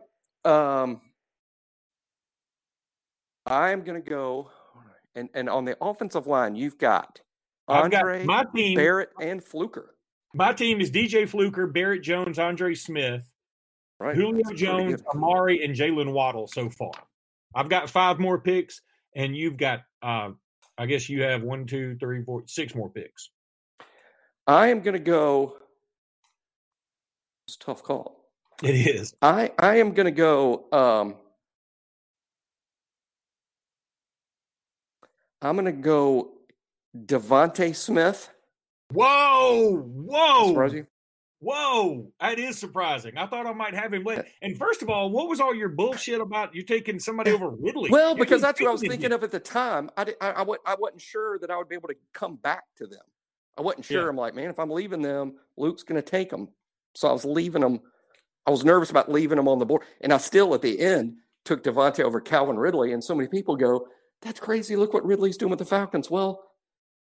Um, 0.46 1.02
I'm 3.46 3.84
going 3.84 4.02
to 4.02 4.10
go, 4.10 4.50
and 5.16 5.30
and 5.34 5.50
on 5.50 5.66
the 5.66 5.78
offensive 5.82 6.28
line, 6.28 6.56
you've 6.56 6.78
got 6.78 7.22
I've 7.68 7.92
got 7.92 8.26
my 8.26 8.46
team. 8.56 8.76
Barrett 8.76 9.10
and 9.20 9.44
Fluker. 9.44 9.96
My 10.34 10.54
team 10.54 10.80
is 10.80 10.92
DJ 10.92 11.28
Fluker, 11.28 11.68
Barrett 11.68 12.04
Jones, 12.04 12.40
Andre 12.40 12.74
Smith, 12.74 13.32
Right. 14.02 14.16
Julio 14.16 14.42
That's 14.44 14.60
Jones. 14.60 15.04
Amari, 15.14 15.64
and 15.64 15.76
Jalen 15.76 16.12
Waddle 16.12 16.48
so 16.48 16.72
far. 16.72 16.92
I've 17.54 17.70
got 17.70 17.88
five 17.88 18.18
more 18.20 18.40
picks, 18.40 18.82
and 19.16 19.36
you've 19.36 19.58
got, 19.58 19.82
uh, 20.02 20.30
I 20.76 20.88
guess 20.88 21.08
you 21.08 21.22
have 21.22 21.44
one, 21.44 21.68
two, 21.68 21.96
three, 22.00 22.24
four, 22.24 22.42
six 22.48 22.74
more 22.74 22.90
picks. 22.90 23.30
I 24.48 24.70
am 24.70 24.82
going 24.82 24.96
to 24.96 25.00
go. 25.00 25.58
It's 27.46 27.58
a 27.58 27.60
tough 27.60 27.84
call. 27.84 28.21
It 28.62 28.76
is. 28.76 29.14
I 29.22 29.52
I 29.58 29.78
am 29.78 29.94
going 29.94 30.06
to 30.06 30.12
go. 30.12 30.66
Um, 30.72 31.16
I'm 35.42 35.56
going 35.56 35.66
to 35.66 35.72
go 35.72 36.32
DeVonta 36.96 37.76
Smith. 37.76 38.30
Whoa, 38.94 39.78
whoa, 39.78 40.50
Surprise 40.50 40.74
you? 40.74 40.86
whoa! 41.40 42.12
That 42.20 42.38
is 42.38 42.60
surprising. 42.60 43.18
I 43.18 43.26
thought 43.26 43.48
I 43.48 43.54
might 43.54 43.74
have 43.74 43.94
him 43.94 44.04
late. 44.04 44.22
And 44.42 44.58
first 44.58 44.82
of 44.82 44.90
all, 44.90 45.10
what 45.10 45.30
was 45.30 45.40
all 45.40 45.56
your 45.56 45.70
bullshit 45.70 46.20
about 46.22 46.54
you 46.54 46.62
taking 46.64 47.00
somebody 47.00 47.32
over 47.32 47.50
Ridley? 47.50 47.90
Well, 47.90 48.16
because 48.16 48.42
that's 48.42 48.60
what 48.60 48.68
I 48.68 48.72
was 48.72 48.82
thinking 48.82 49.14
of 49.14 49.24
at 49.24 49.32
the 49.32 49.40
time. 49.40 49.90
I, 49.96 50.04
di- 50.04 50.14
I, 50.22 50.32
I, 50.32 50.46
I 50.66 50.76
wasn't 50.78 51.02
sure 51.02 51.40
that 51.40 51.50
I 51.50 51.58
would 51.58 51.70
be 51.70 51.76
able 51.76 51.88
to 51.88 51.96
come 52.14 52.36
back 52.36 52.66
to 52.78 52.86
them. 52.86 53.00
I 53.58 53.62
wasn't 53.62 53.86
sure. 53.86 54.04
Yeah. 54.04 54.10
I'm 54.10 54.18
like, 54.18 54.36
man, 54.36 54.50
if 54.50 54.60
I'm 54.60 54.70
leaving 54.70 55.02
them, 55.02 55.36
Luke's 55.58 55.84
going 55.84 56.02
to 56.02 56.08
take 56.08 56.30
them. 56.30 56.50
So 56.96 57.08
I 57.08 57.14
was 57.14 57.26
leaving 57.26 57.62
them. 57.62 57.80
I 58.46 58.52
was 58.52 58.66
nervous 58.66 58.90
about 58.90 59.12
leaving 59.12 59.38
them 59.38 59.48
on 59.48 59.60
the 59.60 59.66
board. 59.66 59.84
And 60.02 60.12
I 60.12 60.18
still, 60.18 60.54
at 60.54 60.62
the 60.62 60.80
end, 60.80 61.18
took 61.46 61.64
DeVonta 61.64 62.04
over 62.04 62.20
Calvin 62.20 62.58
Ridley. 62.58 62.94
And 62.94 63.04
so 63.04 63.16
many 63.16 63.28
people 63.28 63.56
go, 63.56 63.88
that's 64.22 64.40
crazy. 64.40 64.76
Look 64.76 64.94
what 64.94 65.06
Ridley's 65.06 65.38
doing 65.38 65.50
with 65.50 65.60
the 65.60 65.66
Falcons. 65.66 66.10
Well, 66.10 66.44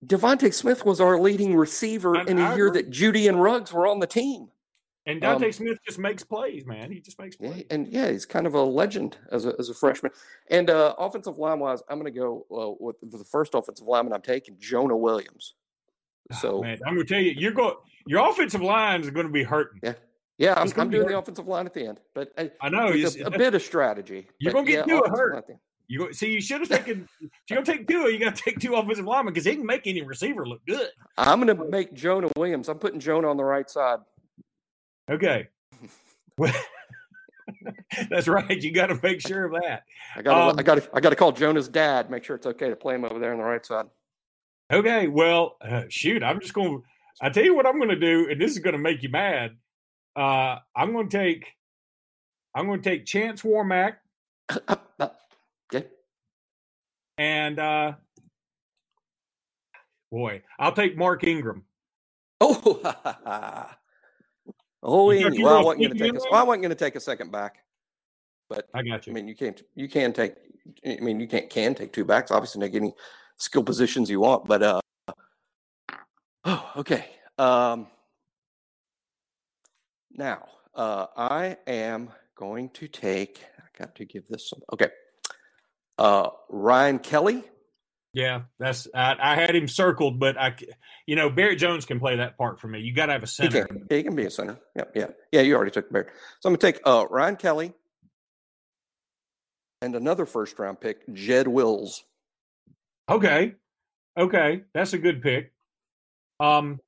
DeVonta 0.05 0.53
Smith 0.53 0.85
was 0.85 0.99
our 1.01 1.19
leading 1.19 1.55
receiver 1.55 2.19
in 2.21 2.37
a 2.39 2.55
year 2.55 2.69
that 2.71 2.89
Jeudy 2.89 3.27
and 3.27 3.41
Ruggs 3.41 3.73
were 3.73 3.87
on 3.87 3.99
the 3.99 4.07
team. 4.07 4.49
And 5.07 5.21
Dante 5.21 5.45
um, 5.47 5.51
Smith 5.51 5.77
just 5.85 5.99
makes 5.99 6.23
plays, 6.23 6.65
man. 6.65 6.91
He 6.91 6.99
just 6.99 7.19
makes 7.19 7.35
plays. 7.35 7.65
and 7.69 7.87
yeah, 7.87 8.09
he's 8.09 8.25
kind 8.25 8.47
of 8.47 8.55
a 8.55 8.61
legend 8.61 9.17
as 9.31 9.45
a, 9.45 9.53
as 9.59 9.69
a 9.69 9.73
freshman. 9.73 10.11
And 10.49 10.69
uh, 10.69 10.95
offensive 10.97 11.37
line 11.37 11.59
wise, 11.59 11.83
I'm 11.89 11.99
going 11.99 12.11
to 12.11 12.19
go 12.19 12.45
uh, 12.51 12.83
with 12.83 12.95
the 13.01 13.23
first 13.23 13.53
offensive 13.53 13.85
lineman 13.85 14.13
I'm 14.13 14.23
taking, 14.23 14.57
Jonah 14.59 14.97
Williams. 14.97 15.53
Oh, 16.33 16.37
So 16.41 16.61
man, 16.61 16.79
I'm 16.87 16.95
gonna 16.95 17.05
tell 17.05 17.19
you, 17.19 17.33
you're 17.37 17.51
going. 17.51 17.75
Your 18.07 18.29
offensive 18.29 18.61
line 18.61 19.01
is 19.01 19.09
going 19.11 19.27
to 19.27 19.31
be 19.31 19.43
hurting. 19.43 19.79
Yeah. 19.83 19.93
Yeah, 20.37 20.53
I'm, 20.57 20.71
I'm 20.77 20.89
doing 20.89 21.07
the 21.07 21.17
offensive 21.17 21.47
line 21.47 21.65
at 21.65 21.73
the 21.73 21.87
end, 21.87 21.99
but 22.13 22.31
uh, 22.37 22.45
I 22.61 22.69
know. 22.69 22.87
it's- 22.89 23.15
a, 23.15 23.25
a 23.25 23.31
bit 23.31 23.55
of 23.55 23.61
strategy. 23.61 24.27
You're 24.39 24.53
gonna 24.53 24.65
get 24.67 24.87
yeah, 24.87 24.93
Tua 24.95 24.99
offensive 25.01 25.17
hurt. 25.19 25.29
line 25.31 25.37
at 25.39 25.47
the. 25.47 25.53
You 25.87 25.99
go, 25.99 26.11
see, 26.11 26.31
you 26.31 26.41
should 26.41 26.61
have 26.61 26.69
taken. 26.85 27.07
if 27.21 27.29
you're 27.49 27.61
gonna 27.61 27.77
take 27.77 27.87
two. 27.87 28.09
You 28.11 28.17
got 28.19 28.35
to 28.35 28.41
take 28.43 28.59
two 28.59 28.73
offensive 28.75 29.05
linemen 29.05 29.33
because 29.33 29.45
he 29.45 29.55
can 29.55 29.65
make 29.65 29.85
any 29.85 30.01
receiver 30.01 30.45
look 30.45 30.65
good. 30.65 30.89
I'm 31.17 31.39
going 31.39 31.55
to 31.55 31.65
make 31.69 31.93
Jonah 31.93 32.29
Williams. 32.35 32.69
I'm 32.69 32.79
putting 32.79 32.99
Jonah 32.99 33.29
on 33.29 33.37
the 33.37 33.43
right 33.43 33.69
side. 33.69 33.99
Okay, 35.09 35.47
that's 38.09 38.27
right. 38.27 38.61
You 38.61 38.71
got 38.71 38.87
to 38.87 38.99
make 39.01 39.21
sure 39.21 39.45
of 39.45 39.51
that. 39.61 39.83
I 40.15 40.21
got 40.21 40.49
Um, 40.51 40.59
I 40.59 40.63
got 40.63 40.75
to 40.75 40.89
I 40.93 40.99
got 40.99 41.11
to 41.11 41.15
call 41.15 41.31
Jonah's 41.31 41.67
dad. 41.67 42.09
Make 42.09 42.23
sure 42.23 42.35
it's 42.35 42.47
okay 42.47 42.69
to 42.69 42.75
play 42.75 42.95
him 42.95 43.05
over 43.05 43.19
there 43.19 43.31
on 43.31 43.37
the 43.37 43.43
right 43.43 43.65
side. 43.65 43.85
Okay, 44.73 45.07
well, 45.07 45.57
uh, 45.61 45.83
shoot, 45.89 46.23
I'm 46.23 46.39
just 46.39 46.53
going. 46.53 46.79
to 46.79 46.83
I 47.21 47.29
tell 47.29 47.43
you 47.43 47.55
what 47.55 47.67
I'm 47.67 47.77
going 47.77 47.89
to 47.89 47.95
do, 47.95 48.27
and 48.29 48.41
this 48.41 48.51
is 48.51 48.59
going 48.59 48.73
to 48.73 48.79
make 48.79 49.03
you 49.03 49.09
mad. 49.09 49.51
Uh, 50.15 50.57
I'm 50.75 50.93
going 50.93 51.09
to 51.09 51.17
take. 51.17 51.53
I'm 52.55 52.67
going 52.67 52.81
to 52.81 52.89
take 52.89 53.05
Chance 53.05 53.41
Warmack 53.41 53.95
okay. 55.73 55.87
and 57.17 57.59
uh, 57.59 57.93
boy, 60.11 60.41
I'll 60.59 60.71
take 60.71 60.97
Mark 60.97 61.23
Ingram. 61.23 61.63
Oh, 62.41 62.61
oh, 64.83 65.13
got 65.19 65.33
well, 65.39 65.57
I 65.57 65.63
wasn't 65.63 65.81
going 65.81 65.97
to 65.97 65.99
take 65.99 66.13
a, 66.13 66.19
well, 66.29 66.41
I 66.41 66.43
wasn't 66.43 66.63
going 66.63 66.69
to 66.69 66.75
take 66.75 66.95
a 66.95 66.99
second 66.99 67.31
back, 67.31 67.57
but 68.49 68.67
I 68.73 68.83
got 68.83 69.07
you. 69.07 69.13
I 69.13 69.15
mean, 69.15 69.27
you 69.27 69.35
can't. 69.35 69.61
You 69.75 69.89
can 69.89 70.13
take. 70.13 70.35
I 70.85 70.97
mean, 71.01 71.19
you 71.19 71.27
can't 71.27 71.49
can 71.49 71.75
take 71.75 71.93
two 71.93 72.05
backs. 72.05 72.31
Obviously, 72.31 72.61
take 72.61 72.75
any 72.75 72.93
skill 73.37 73.63
positions 73.63 74.09
you 74.09 74.19
want. 74.19 74.45
But 74.45 74.63
uh, 74.63 74.81
oh, 76.45 76.71
okay. 76.77 77.05
Um, 77.37 77.87
now, 80.17 80.47
uh, 80.73 81.07
I 81.15 81.57
am 81.67 82.09
going 82.35 82.69
to 82.71 82.87
take. 82.87 83.43
I 83.57 83.63
got 83.77 83.95
to 83.95 84.05
give 84.05 84.27
this 84.27 84.49
some. 84.49 84.61
Okay. 84.73 84.89
Uh, 85.97 86.29
Ryan 86.49 86.99
Kelly. 86.99 87.43
Yeah, 88.13 88.43
that's 88.59 88.87
I, 88.95 89.15
I 89.19 89.35
had 89.35 89.53
him 89.53 89.67
circled, 89.67 90.19
but 90.19 90.37
I, 90.37 90.55
you 91.05 91.17
know, 91.17 91.29
Barrett 91.29 91.59
Jones 91.59 91.85
can 91.85 91.99
play 91.99 92.15
that 92.17 92.37
part 92.37 92.61
for 92.61 92.67
me. 92.69 92.79
You 92.79 92.93
got 92.93 93.07
to 93.07 93.11
have 93.11 93.23
a 93.23 93.25
He 93.25 93.31
center. 93.31 93.65
can. 93.65 93.87
Yeah, 93.91 93.97
he 93.97 94.03
can 94.03 94.15
be 94.15 94.25
a 94.25 94.29
center. 94.31 94.57
Yeah, 94.75 94.83
yeah, 94.95 95.07
yeah. 95.33 95.41
You 95.41 95.55
already 95.55 95.71
took 95.71 95.91
Barrett. 95.91 96.07
So 96.39 96.47
I'm 96.47 96.55
going 96.55 96.59
to 96.59 96.71
take 96.73 96.81
uh, 96.85 97.05
Ryan 97.09 97.35
Kelly 97.35 97.73
and 99.81 99.95
another 99.95 100.25
first 100.25 100.57
round 100.57 100.79
pick, 100.79 101.01
Jed 101.13 101.47
Wills. 101.47 102.05
Okay, 103.09 103.55
okay, 104.17 104.63
that's 104.73 104.93
a 104.93 104.97
good 104.97 105.21
pick. 105.21 105.51
Um, 106.39 106.79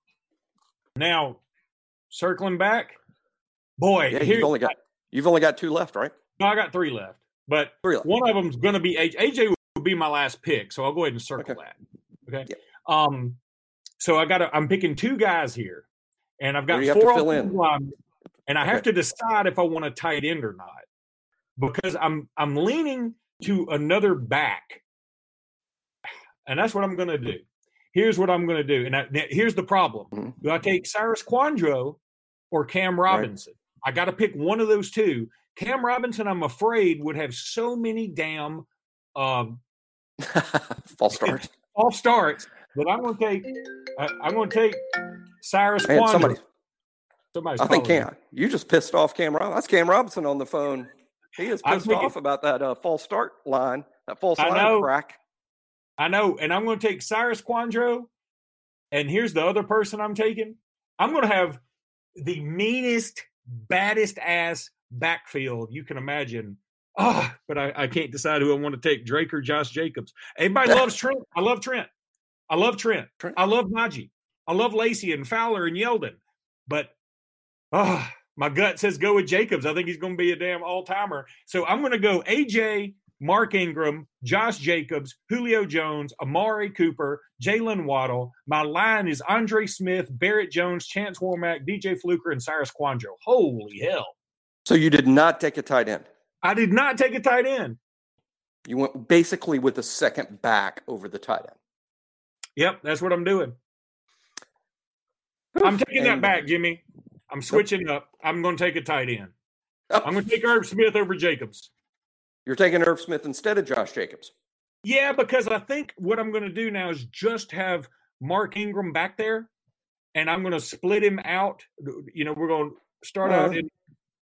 now 0.96 1.38
circling 2.10 2.58
back, 2.58 2.92
boy, 3.78 4.08
Yeah, 4.12 4.24
you've 4.24 4.44
only 4.44 4.60
got 4.60 4.76
you've 5.12 5.28
only 5.28 5.42
got 5.42 5.58
two 5.58 5.72
left, 5.72 5.96
right? 5.96 6.12
no, 6.40 6.48
I 6.48 6.56
got 6.56 6.72
three 6.72 6.90
left, 6.92 7.18
but 7.48 7.74
Three 7.84 7.96
left. 7.96 8.06
one 8.08 8.30
of 8.30 8.36
them's 8.36 8.56
going 8.56 8.74
to 8.74 8.80
be 8.80 8.96
AJ. 8.96 9.16
AJ 9.16 9.54
will 9.76 9.82
be 9.84 9.96
my 9.96 10.08
last 10.08 10.42
pick, 10.42 10.72
so 10.72 10.84
I'll 10.84 10.94
go 10.94 11.04
ahead 11.06 11.14
and 11.14 11.22
circle 11.22 11.52
Okay. 11.52 11.62
that. 11.64 11.76
Okay. 12.34 12.46
Yep. 12.50 12.60
Um, 12.88 13.38
so 14.00 14.18
I 14.18 14.26
got. 14.26 14.40
to 14.40 14.56
I'm 14.56 14.68
picking 14.68 14.96
two 14.96 15.18
guys 15.18 15.56
here, 15.56 15.86
and 16.42 16.56
I've 16.58 16.68
got 16.68 16.76
Where 16.76 16.86
have 16.86 16.96
to 16.96 17.02
four 17.02 17.14
fill 17.16 17.32
in? 17.32 17.54
linemen. 17.54 17.94
and 18.48 18.58
I 18.58 18.66
have 18.66 18.84
to 18.84 18.92
decide 18.92 19.48
if 19.48 19.58
I 19.60 19.64
want 19.64 19.86
a 19.86 19.92
tight 19.92 20.24
end 20.24 20.44
or 20.46 20.54
not 20.54 20.68
because 21.60 21.96
I'm 22.00 22.30
I'm 22.38 22.56
leaning 22.56 23.16
to 23.44 23.68
another 23.72 24.14
back, 24.16 24.82
and 26.48 26.60
that's 26.60 26.74
what 26.76 26.84
I'm 26.84 26.96
going 26.96 27.10
to 27.10 27.18
do. 27.18 27.40
Here's 27.94 28.20
what 28.20 28.30
I'm 28.30 28.46
going 28.46 28.58
to 28.58 28.64
do, 28.64 28.86
and 28.86 28.96
I, 28.96 29.08
here's 29.32 29.56
the 29.56 29.64
problem: 29.64 30.08
Mhm. 30.14 30.34
Do 30.44 30.52
I 30.52 30.60
take 30.60 30.86
Cyrus 30.86 31.24
Kouandjio 31.24 31.98
or 32.52 32.66
Cam 32.66 33.00
Robinson? 33.00 33.54
I 33.88 33.92
got 33.92 34.06
to 34.06 34.12
pick 34.12 34.36
one 34.36 34.60
of 34.60 34.68
those 34.68 34.92
two. 34.92 35.30
Cam 35.56 35.84
Robinson, 35.84 36.28
I'm 36.28 36.44
afraid, 36.44 37.02
would 37.02 37.16
have 37.16 37.34
so 37.34 37.74
many 37.74 38.10
damn 38.10 38.68
um, 39.16 39.62
False 40.98 41.16
start. 41.16 41.48
false 41.74 41.98
starts 41.98 42.48
But 42.76 42.90
I'm 42.90 43.02
going 43.02 43.16
to 43.16 43.26
take. 43.26 43.46
I'm 43.98 44.34
going 44.34 44.50
to 44.50 44.56
take 44.56 44.76
Cyrus 45.42 45.88
Man, 45.88 46.02
Kouandjio. 46.02 46.12
somebody, 46.12 46.36
Somebody's 47.34 47.62
I 47.62 47.68
think. 47.68 47.86
Cam, 47.86 48.14
you 48.34 48.50
just 48.50 48.68
pissed 48.68 48.94
off 48.94 49.16
Cam 49.16 49.32
Robinson. 49.34 49.56
That's 49.56 49.68
Cam 49.68 49.90
Robinson 49.90 50.26
on 50.26 50.38
the 50.38 50.46
phone. 50.46 50.90
He 51.38 51.46
is 51.46 51.62
pissed 51.62 51.88
off 51.88 52.18
about 52.18 52.42
that 52.42 52.62
uh, 52.62 52.76
false 52.76 53.04
start 53.04 53.36
line, 53.46 53.86
that 54.08 54.20
false 54.20 54.38
I 54.38 54.50
line 54.50 54.58
know. 54.58 54.82
crack. 54.82 55.14
I 55.98 56.10
know, 56.10 56.38
and 56.38 56.54
I'm 56.54 56.66
going 56.66 56.78
to 56.78 56.86
take 56.88 57.02
Cyrus 57.02 57.42
Kouandjio. 57.42 58.04
And 58.92 59.10
here's 59.10 59.34
the 59.34 59.46
other 59.46 59.64
person 59.64 60.02
I'm 60.02 60.14
taking. 60.14 60.56
I'm 61.00 61.12
going 61.12 61.24
to 61.24 61.34
have 61.34 61.58
the 62.16 62.42
meanest, 62.42 63.24
baddest 63.48 64.18
ass 64.20 64.70
backfield 64.92 65.70
you 65.72 65.84
can 65.84 65.98
imagine. 65.98 66.58
Ah, 66.98 67.36
but 67.48 67.58
I, 67.58 67.74
I 67.76 67.88
can't 67.88 68.12
decide 68.12 68.42
who 68.42 68.52
I 68.54 68.58
want 68.58 68.82
to 68.82 68.90
take, 68.90 69.06
Drake 69.06 69.34
or 69.34 69.42
Josh 69.42 69.70
Jacobs. 69.70 70.14
Everybody 70.38 70.74
loves 70.74 70.96
Trent. 70.98 71.20
I 71.36 71.42
love 71.42 71.62
Trent. 71.62 71.88
I 72.50 72.56
love 72.56 72.78
Trent. 72.78 73.08
Trent. 73.20 73.36
I 73.38 73.46
love 73.46 73.66
Najee. 73.66 74.10
I 74.48 74.54
love 74.54 74.74
Lacy 74.74 75.14
and 75.14 75.28
Fowler 75.28 75.68
and 75.68 75.78
Yeldon. 75.78 76.16
But 76.68 76.90
ah, 77.72 78.12
my 78.36 78.50
gut 78.50 78.80
says 78.80 78.98
go 78.98 79.16
with 79.16 79.28
Jacobs. 79.28 79.66
I 79.66 79.74
think 79.74 79.88
he's 79.88 79.98
going 79.98 80.14
to 80.14 80.18
be 80.18 80.32
a 80.32 80.36
damn 80.36 80.64
all 80.64 80.84
timer. 80.84 81.28
So 81.46 81.66
I'm 81.66 81.82
going 81.82 81.92
to 81.92 82.00
go 82.00 82.24
AJ, 82.28 82.94
Mark 83.20 83.56
Ingram, 83.56 84.08
Josh 84.24 84.58
Jacobs, 84.60 85.16
Julio 85.30 85.66
Jones, 85.66 86.14
Amari 86.22 86.70
Cooper, 86.70 87.22
Jalen 87.42 87.86
Waddle. 87.86 88.32
My 88.46 88.62
line 88.62 89.08
is 89.08 89.22
Andre 89.28 89.66
Smith, 89.66 90.08
Barrett 90.12 90.52
Jones, 90.52 90.86
Chance 90.86 91.20
Warmack, 91.20 91.68
DJ 91.68 92.00
Fluker, 92.00 92.32
and 92.32 92.42
Cyrus 92.42 92.72
Kouandjio. 92.72 93.16
Holy 93.24 93.80
hell. 93.80 94.06
So 94.66 94.76
you 94.76 94.90
did 94.90 95.08
not 95.08 95.40
take 95.40 95.58
a 95.58 95.62
tight 95.62 95.90
end. 95.90 96.04
I 96.44 96.54
did 96.54 96.72
not 96.72 96.98
take 96.98 97.16
a 97.16 97.20
tight 97.20 97.48
end. 97.48 97.78
You 98.68 98.78
went 98.78 99.08
basically 99.08 99.60
with 99.60 99.76
the 99.76 99.84
second 99.84 100.42
back 100.42 100.84
over 100.88 101.08
the 101.08 101.20
tight 101.20 101.42
end. 101.42 101.58
Yep, 102.56 102.82
that's 102.84 103.02
what 103.02 103.14
I'm 103.14 103.24
doing. 103.24 103.54
I'm 105.64 105.78
taking 105.78 106.04
that 106.04 106.22
back, 106.22 106.46
Jimmy. 106.46 106.84
I'm 107.32 107.42
switching 107.42 107.90
up. 107.90 108.10
I'm 108.24 108.42
going 108.42 108.58
to 108.58 108.64
take 108.64 108.76
a 108.76 108.82
tight 108.82 109.10
end. 109.10 109.30
Oh, 109.90 110.02
I'm 110.06 110.14
going 110.14 110.26
to 110.26 110.30
take 110.30 110.46
Irv 110.46 110.66
Smith 110.66 110.96
over 110.96 111.16
Jacobs. 111.16 111.72
You're 112.48 112.56
taking 112.56 112.82
Irv 112.82 113.02
Smith 113.02 113.26
instead 113.26 113.58
of 113.58 113.66
Josh 113.66 113.92
Jacobs. 113.92 114.32
Yeah, 114.82 115.12
because 115.12 115.50
I 115.50 115.60
think 115.60 115.94
what 115.98 116.18
I'm 116.18 116.32
going 116.32 116.44
to 116.46 116.50
do 116.50 116.72
now 116.72 116.90
is 116.90 117.04
just 117.04 117.52
have 117.52 117.90
Mark 118.22 118.56
Ingram 118.56 118.94
back 118.94 119.18
there, 119.18 119.50
and 120.16 120.30
I'm 120.30 120.44
going 120.44 120.54
to 120.54 120.62
split 120.62 121.04
him 121.04 121.20
out. 121.26 121.62
You 122.14 122.24
know, 122.24 122.32
we're 122.32 122.48
going 122.48 122.70
to 122.72 123.08
start 123.08 123.34
out 123.34 123.50
Uh-huh. 123.50 123.58
in, 123.60 123.70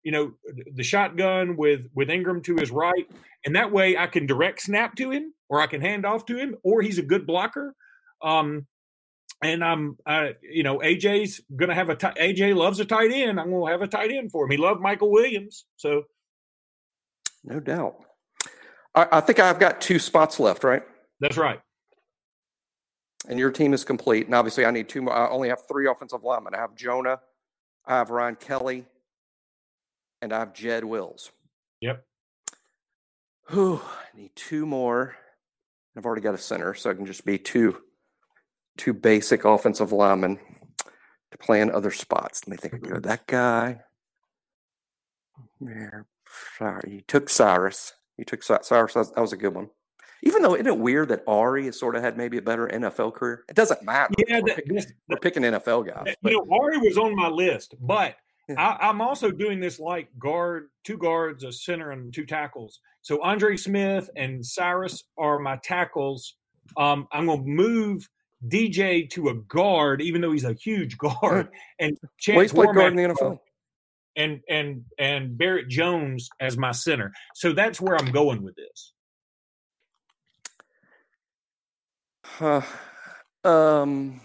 you 0.02 0.12
know, 0.12 0.32
the 0.74 0.82
shotgun 0.82 1.56
with 1.56 1.88
with 1.94 2.10
Ingram 2.10 2.42
to 2.44 2.56
his 2.56 2.72
right, 2.72 3.06
and 3.46 3.56
that 3.56 3.72
way 3.72 3.96
I 3.96 4.08
can 4.08 4.26
direct 4.26 4.60
snap 4.62 4.96
to 4.96 5.12
him, 5.12 5.32
or 5.48 5.62
I 5.62 5.68
can 5.68 5.82
hand 5.82 6.04
off 6.04 6.26
to 6.26 6.36
him, 6.36 6.56
or 6.64 6.82
he's 6.82 6.98
a 6.98 7.04
good 7.04 7.28
blocker. 7.28 7.76
Um, 8.24 8.66
and 9.44 9.64
I'm, 9.64 9.98
uh, 10.08 10.30
you 10.42 10.64
know, 10.64 10.80
AJ's 10.80 11.42
going 11.56 11.70
to 11.70 11.76
have 11.76 11.90
a. 11.92 11.96
AJ 11.96 12.56
loves 12.56 12.80
a 12.80 12.86
tight 12.86 13.12
end. 13.12 13.40
I'm 13.40 13.52
going 13.52 13.68
to 13.68 13.72
have 13.72 13.84
a 13.84 13.88
tight 13.88 14.10
end 14.10 14.32
for 14.32 14.46
him. 14.46 14.52
He 14.52 14.58
loved 14.58 14.82
Michael 14.82 15.12
Williams, 15.12 15.66
so 15.78 16.06
No 17.44 17.60
doubt. 17.60 17.98
I, 18.96 19.08
I 19.14 19.22
think 19.22 19.40
I've 19.40 19.60
got 19.60 19.82
two 19.82 20.00
spots 20.00 20.40
left, 20.40 20.64
right? 20.64 20.84
that's 21.20 21.38
right. 21.38 21.60
And 23.28 23.40
your 23.40 23.52
team 23.52 23.74
is 23.74 23.84
complete. 23.84 24.28
And 24.28 24.36
obviously, 24.36 24.66
I 24.66 24.72
need 24.72 24.88
two 24.88 25.02
more. 25.02 25.14
I 25.14 25.30
only 25.30 25.50
have 25.50 25.68
three 25.68 25.88
offensive 25.88 26.24
linemen. 26.24 26.54
I 26.54 26.60
have 26.60 26.76
Jonah, 26.76 27.20
I 27.86 27.96
have 27.96 28.10
Ryan 28.10 28.36
Kelly, 28.36 28.86
and 30.22 30.32
I 30.32 30.40
have 30.40 30.54
Jed 30.54 30.84
Wills. 30.84 31.32
Yep. 31.82 32.06
Whew, 33.50 33.82
I 33.84 34.18
need 34.18 34.32
two 34.36 34.66
more. 34.66 35.16
I've 35.98 36.06
already 36.06 36.22
got 36.22 36.34
a 36.34 36.40
center, 36.40 36.74
so 36.74 36.90
it 36.90 36.96
can 36.96 37.06
just 37.06 37.26
be 37.26 37.38
two, 37.38 37.78
two 38.78 38.94
basic 38.94 39.46
offensive 39.46 39.92
linemen 39.92 40.40
to 41.32 41.38
play 41.38 41.62
in 41.62 41.72
other 41.72 41.92
spots. 41.92 42.42
Let 42.46 42.52
me 42.52 42.58
think. 42.58 42.88
Go 42.88 43.00
that 43.00 43.28
guy. 43.28 43.82
There. 45.62 46.06
Sorry, 46.58 46.96
you 46.96 47.02
took 47.02 47.30
Cyrus. 47.30 47.94
You 48.18 48.26
took 48.26 48.44
Cyrus. 48.44 48.94
That 48.94 49.18
was, 49.18 49.34
a 49.34 49.38
good 49.38 49.54
one. 49.54 49.70
Even 50.24 50.42
though, 50.42 50.56
isn't 50.56 50.68
it 50.68 50.78
weird 50.78 51.10
that 51.10 51.24
Ari 51.28 51.66
has 51.66 51.80
sort 51.80 51.96
of 51.96 52.04
had 52.04 52.18
maybe 52.18 52.38
a 52.38 52.42
better 52.42 52.68
NFL 52.68 53.14
career? 53.14 53.44
It 53.50 53.56
doesn't 53.56 53.84
matter. 53.84 54.14
Yeah, 54.28 54.40
we're, 54.40 54.48
that, 54.48 54.56
picking, 54.56 54.76
this, 54.76 54.94
we're 55.08 55.18
picking 55.18 55.44
NFL 55.44 55.88
guys. 55.88 56.04
you 56.08 56.16
But 56.22 56.32
know, 56.32 56.48
Ari 56.52 56.78
was 56.80 56.98
on 56.98 57.16
my 57.16 57.28
list, 57.28 57.76
but 57.80 58.16
Yeah. 58.48 58.56
I, 58.58 58.90
I'm 58.90 59.02
also 59.02 59.32
doing 59.32 59.60
this 59.60 59.80
like 59.80 60.08
guard, 60.20 60.70
two 60.84 60.98
guards, 60.98 61.44
a 61.44 61.52
center, 61.52 61.92
and 61.92 62.14
two 62.14 62.26
tackles. 62.26 62.80
So 63.02 63.22
Andre 63.22 63.58
Smith 63.58 64.10
and 64.16 64.46
Cyrus 64.46 65.04
are 65.18 65.40
my 65.40 65.58
tackles. 65.64 66.36
Um, 66.78 67.08
I'm 67.12 67.26
going 67.28 67.44
to 67.44 67.48
move 67.48 68.08
DJ 68.48 69.10
to 69.12 69.30
a 69.30 69.36
guard, 69.36 70.02
even 70.02 70.22
though 70.22 70.32
he's 70.32 70.44
a 70.44 70.54
huge 70.54 70.98
guard, 70.98 71.50
and 71.80 71.98
well, 72.28 72.40
he's 72.40 72.54
played 72.54 72.74
guard 72.74 72.94
in 72.94 72.98
the 72.98 73.14
NFL. 73.14 73.40
And 74.16 74.42
and 74.50 74.86
and 74.98 75.38
Barrett 75.38 75.70
Jones 75.70 76.30
as 76.40 76.58
my 76.58 76.72
center. 76.72 77.14
So 77.34 77.54
that's 77.54 77.80
where 77.82 77.96
I'm 77.96 78.12
going 78.12 78.44
with 78.44 78.56
this. 78.56 78.94
Huh. 82.26 82.62
Um. 83.44 84.22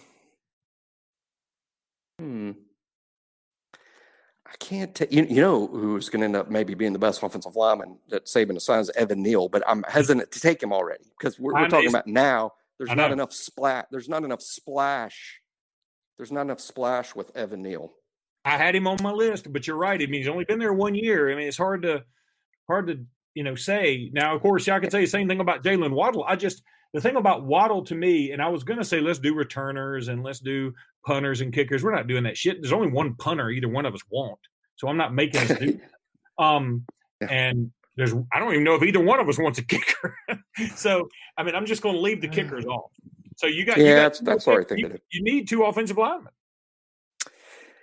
Hmm. 2.19 2.53
I 4.47 4.57
can't. 4.59 4.95
ta- 4.95 5.07
you, 5.11 5.25
you 5.25 5.41
know 5.41 5.67
who's 5.67 6.09
going 6.09 6.21
to 6.21 6.25
end 6.25 6.37
up 6.37 6.51
maybe 6.51 6.75
being 6.75 6.93
the 6.93 6.99
best 6.99 7.23
offensive 7.23 7.55
lineman 7.55 7.99
that 8.09 8.27
Saban 8.27 8.57
assigns 8.57 8.91
Evan 8.91 9.23
Neal, 9.23 9.49
but 9.49 9.63
I'm 9.67 9.85
hesitant 9.85 10.33
to 10.33 10.41
take 10.41 10.63
him 10.63 10.73
already 10.73 11.05
because 11.19 11.39
we're, 11.39 11.53
we're 11.55 11.69
talking 11.69 11.89
about 11.89 12.07
now. 12.07 12.53
There's 12.79 12.95
not 12.97 13.13
enough 13.13 13.33
splat. 13.33 13.89
There's 13.91 14.09
not 14.09 14.25
enough 14.25 14.41
splash. 14.41 15.41
There's 16.17 16.33
not 16.33 16.43
enough 16.43 16.61
splash 16.61 17.15
with 17.15 17.35
Evan 17.37 17.63
Neal. 17.63 17.93
I 18.45 18.57
had 18.57 18.75
him 18.75 18.87
on 18.87 18.97
my 19.03 19.13
list, 19.13 19.53
but 19.53 19.67
you're 19.67 19.77
right. 19.77 20.01
I 20.01 20.07
mean, 20.07 20.21
he's 20.21 20.29
only 20.29 20.45
been 20.45 20.59
there 20.59 20.73
one 20.73 20.95
year. 20.95 21.31
I 21.31 21.35
mean, 21.37 21.47
it's 21.47 21.57
hard 21.59 21.83
to 21.83 22.05
hard 22.67 22.87
to 22.89 23.05
you 23.35 23.45
know 23.45 23.55
say. 23.55 24.11
Now, 24.13 24.35
of 24.35 24.41
course, 24.43 24.67
y'all 24.67 24.81
can 24.81 24.91
say 24.91 25.01
the 25.03 25.07
same 25.07 25.29
thing 25.29 25.41
about 25.41 25.63
Jalen 25.63 25.91
Waddle. 25.93 26.25
I 26.27 26.37
just 26.37 26.63
the 26.95 27.01
thing 27.01 27.17
about 27.17 27.45
Waddle 27.45 27.85
to 27.85 27.95
me, 27.95 28.33
and 28.33 28.41
I 28.43 28.49
was 28.49 28.65
going 28.65 28.79
to 28.79 28.85
say 28.85 29.01
let's 29.01 29.19
do 29.19 29.35
returners 29.35 30.09
and 30.09 30.23
let's 30.25 30.41
do 30.41 30.73
punters 31.07 31.41
and 31.41 31.53
kickers. 31.53 31.85
We're 31.85 31.95
not 31.95 32.07
doing 32.07 32.25
that 32.25 32.37
shit. 32.37 32.61
There's 32.61 32.73
only 32.73 32.91
one 32.91 33.15
punter. 33.15 33.51
Either 33.51 33.69
one 33.69 33.87
of 33.87 33.95
us 33.95 34.01
won't. 34.11 34.39
So 34.77 34.89
I'm 34.89 34.97
not 34.97 35.15
making 35.15 35.41
us 35.43 35.49
do. 35.59 35.79
Um, 36.39 36.85
Yeah. 37.21 37.29
and 37.31 37.71
there's 37.97 38.15
I 38.33 38.39
don't 38.39 38.53
even 38.53 38.65
know 38.65 38.75
if 38.75 38.83
either 38.83 39.01
one 39.01 39.21
of 39.21 39.29
us 39.29 39.39
wants 39.39 39.59
a 39.59 39.63
kicker. 39.67 40.17
so 40.75 41.09
I 41.37 41.43
mean, 41.43 41.55
I'm 41.55 41.67
just 41.67 41.83
going 41.83 41.95
to 41.97 42.01
leave 42.01 42.23
the 42.23 42.29
kickers 42.29 42.65
off. 42.65 42.91
So 43.37 43.47
you 43.47 43.65
got 43.67 43.77
you 43.79 43.85
Yeah, 43.85 43.91
got 43.97 43.97
that's- 44.15 44.21
that's 44.21 44.47
what 44.47 44.61
I 44.61 44.65
think 44.65 44.81
you, 44.81 44.99
you 45.13 45.23
need 45.23 45.47
two 45.49 45.65
offensive 45.65 45.99
linemen. 45.99 46.33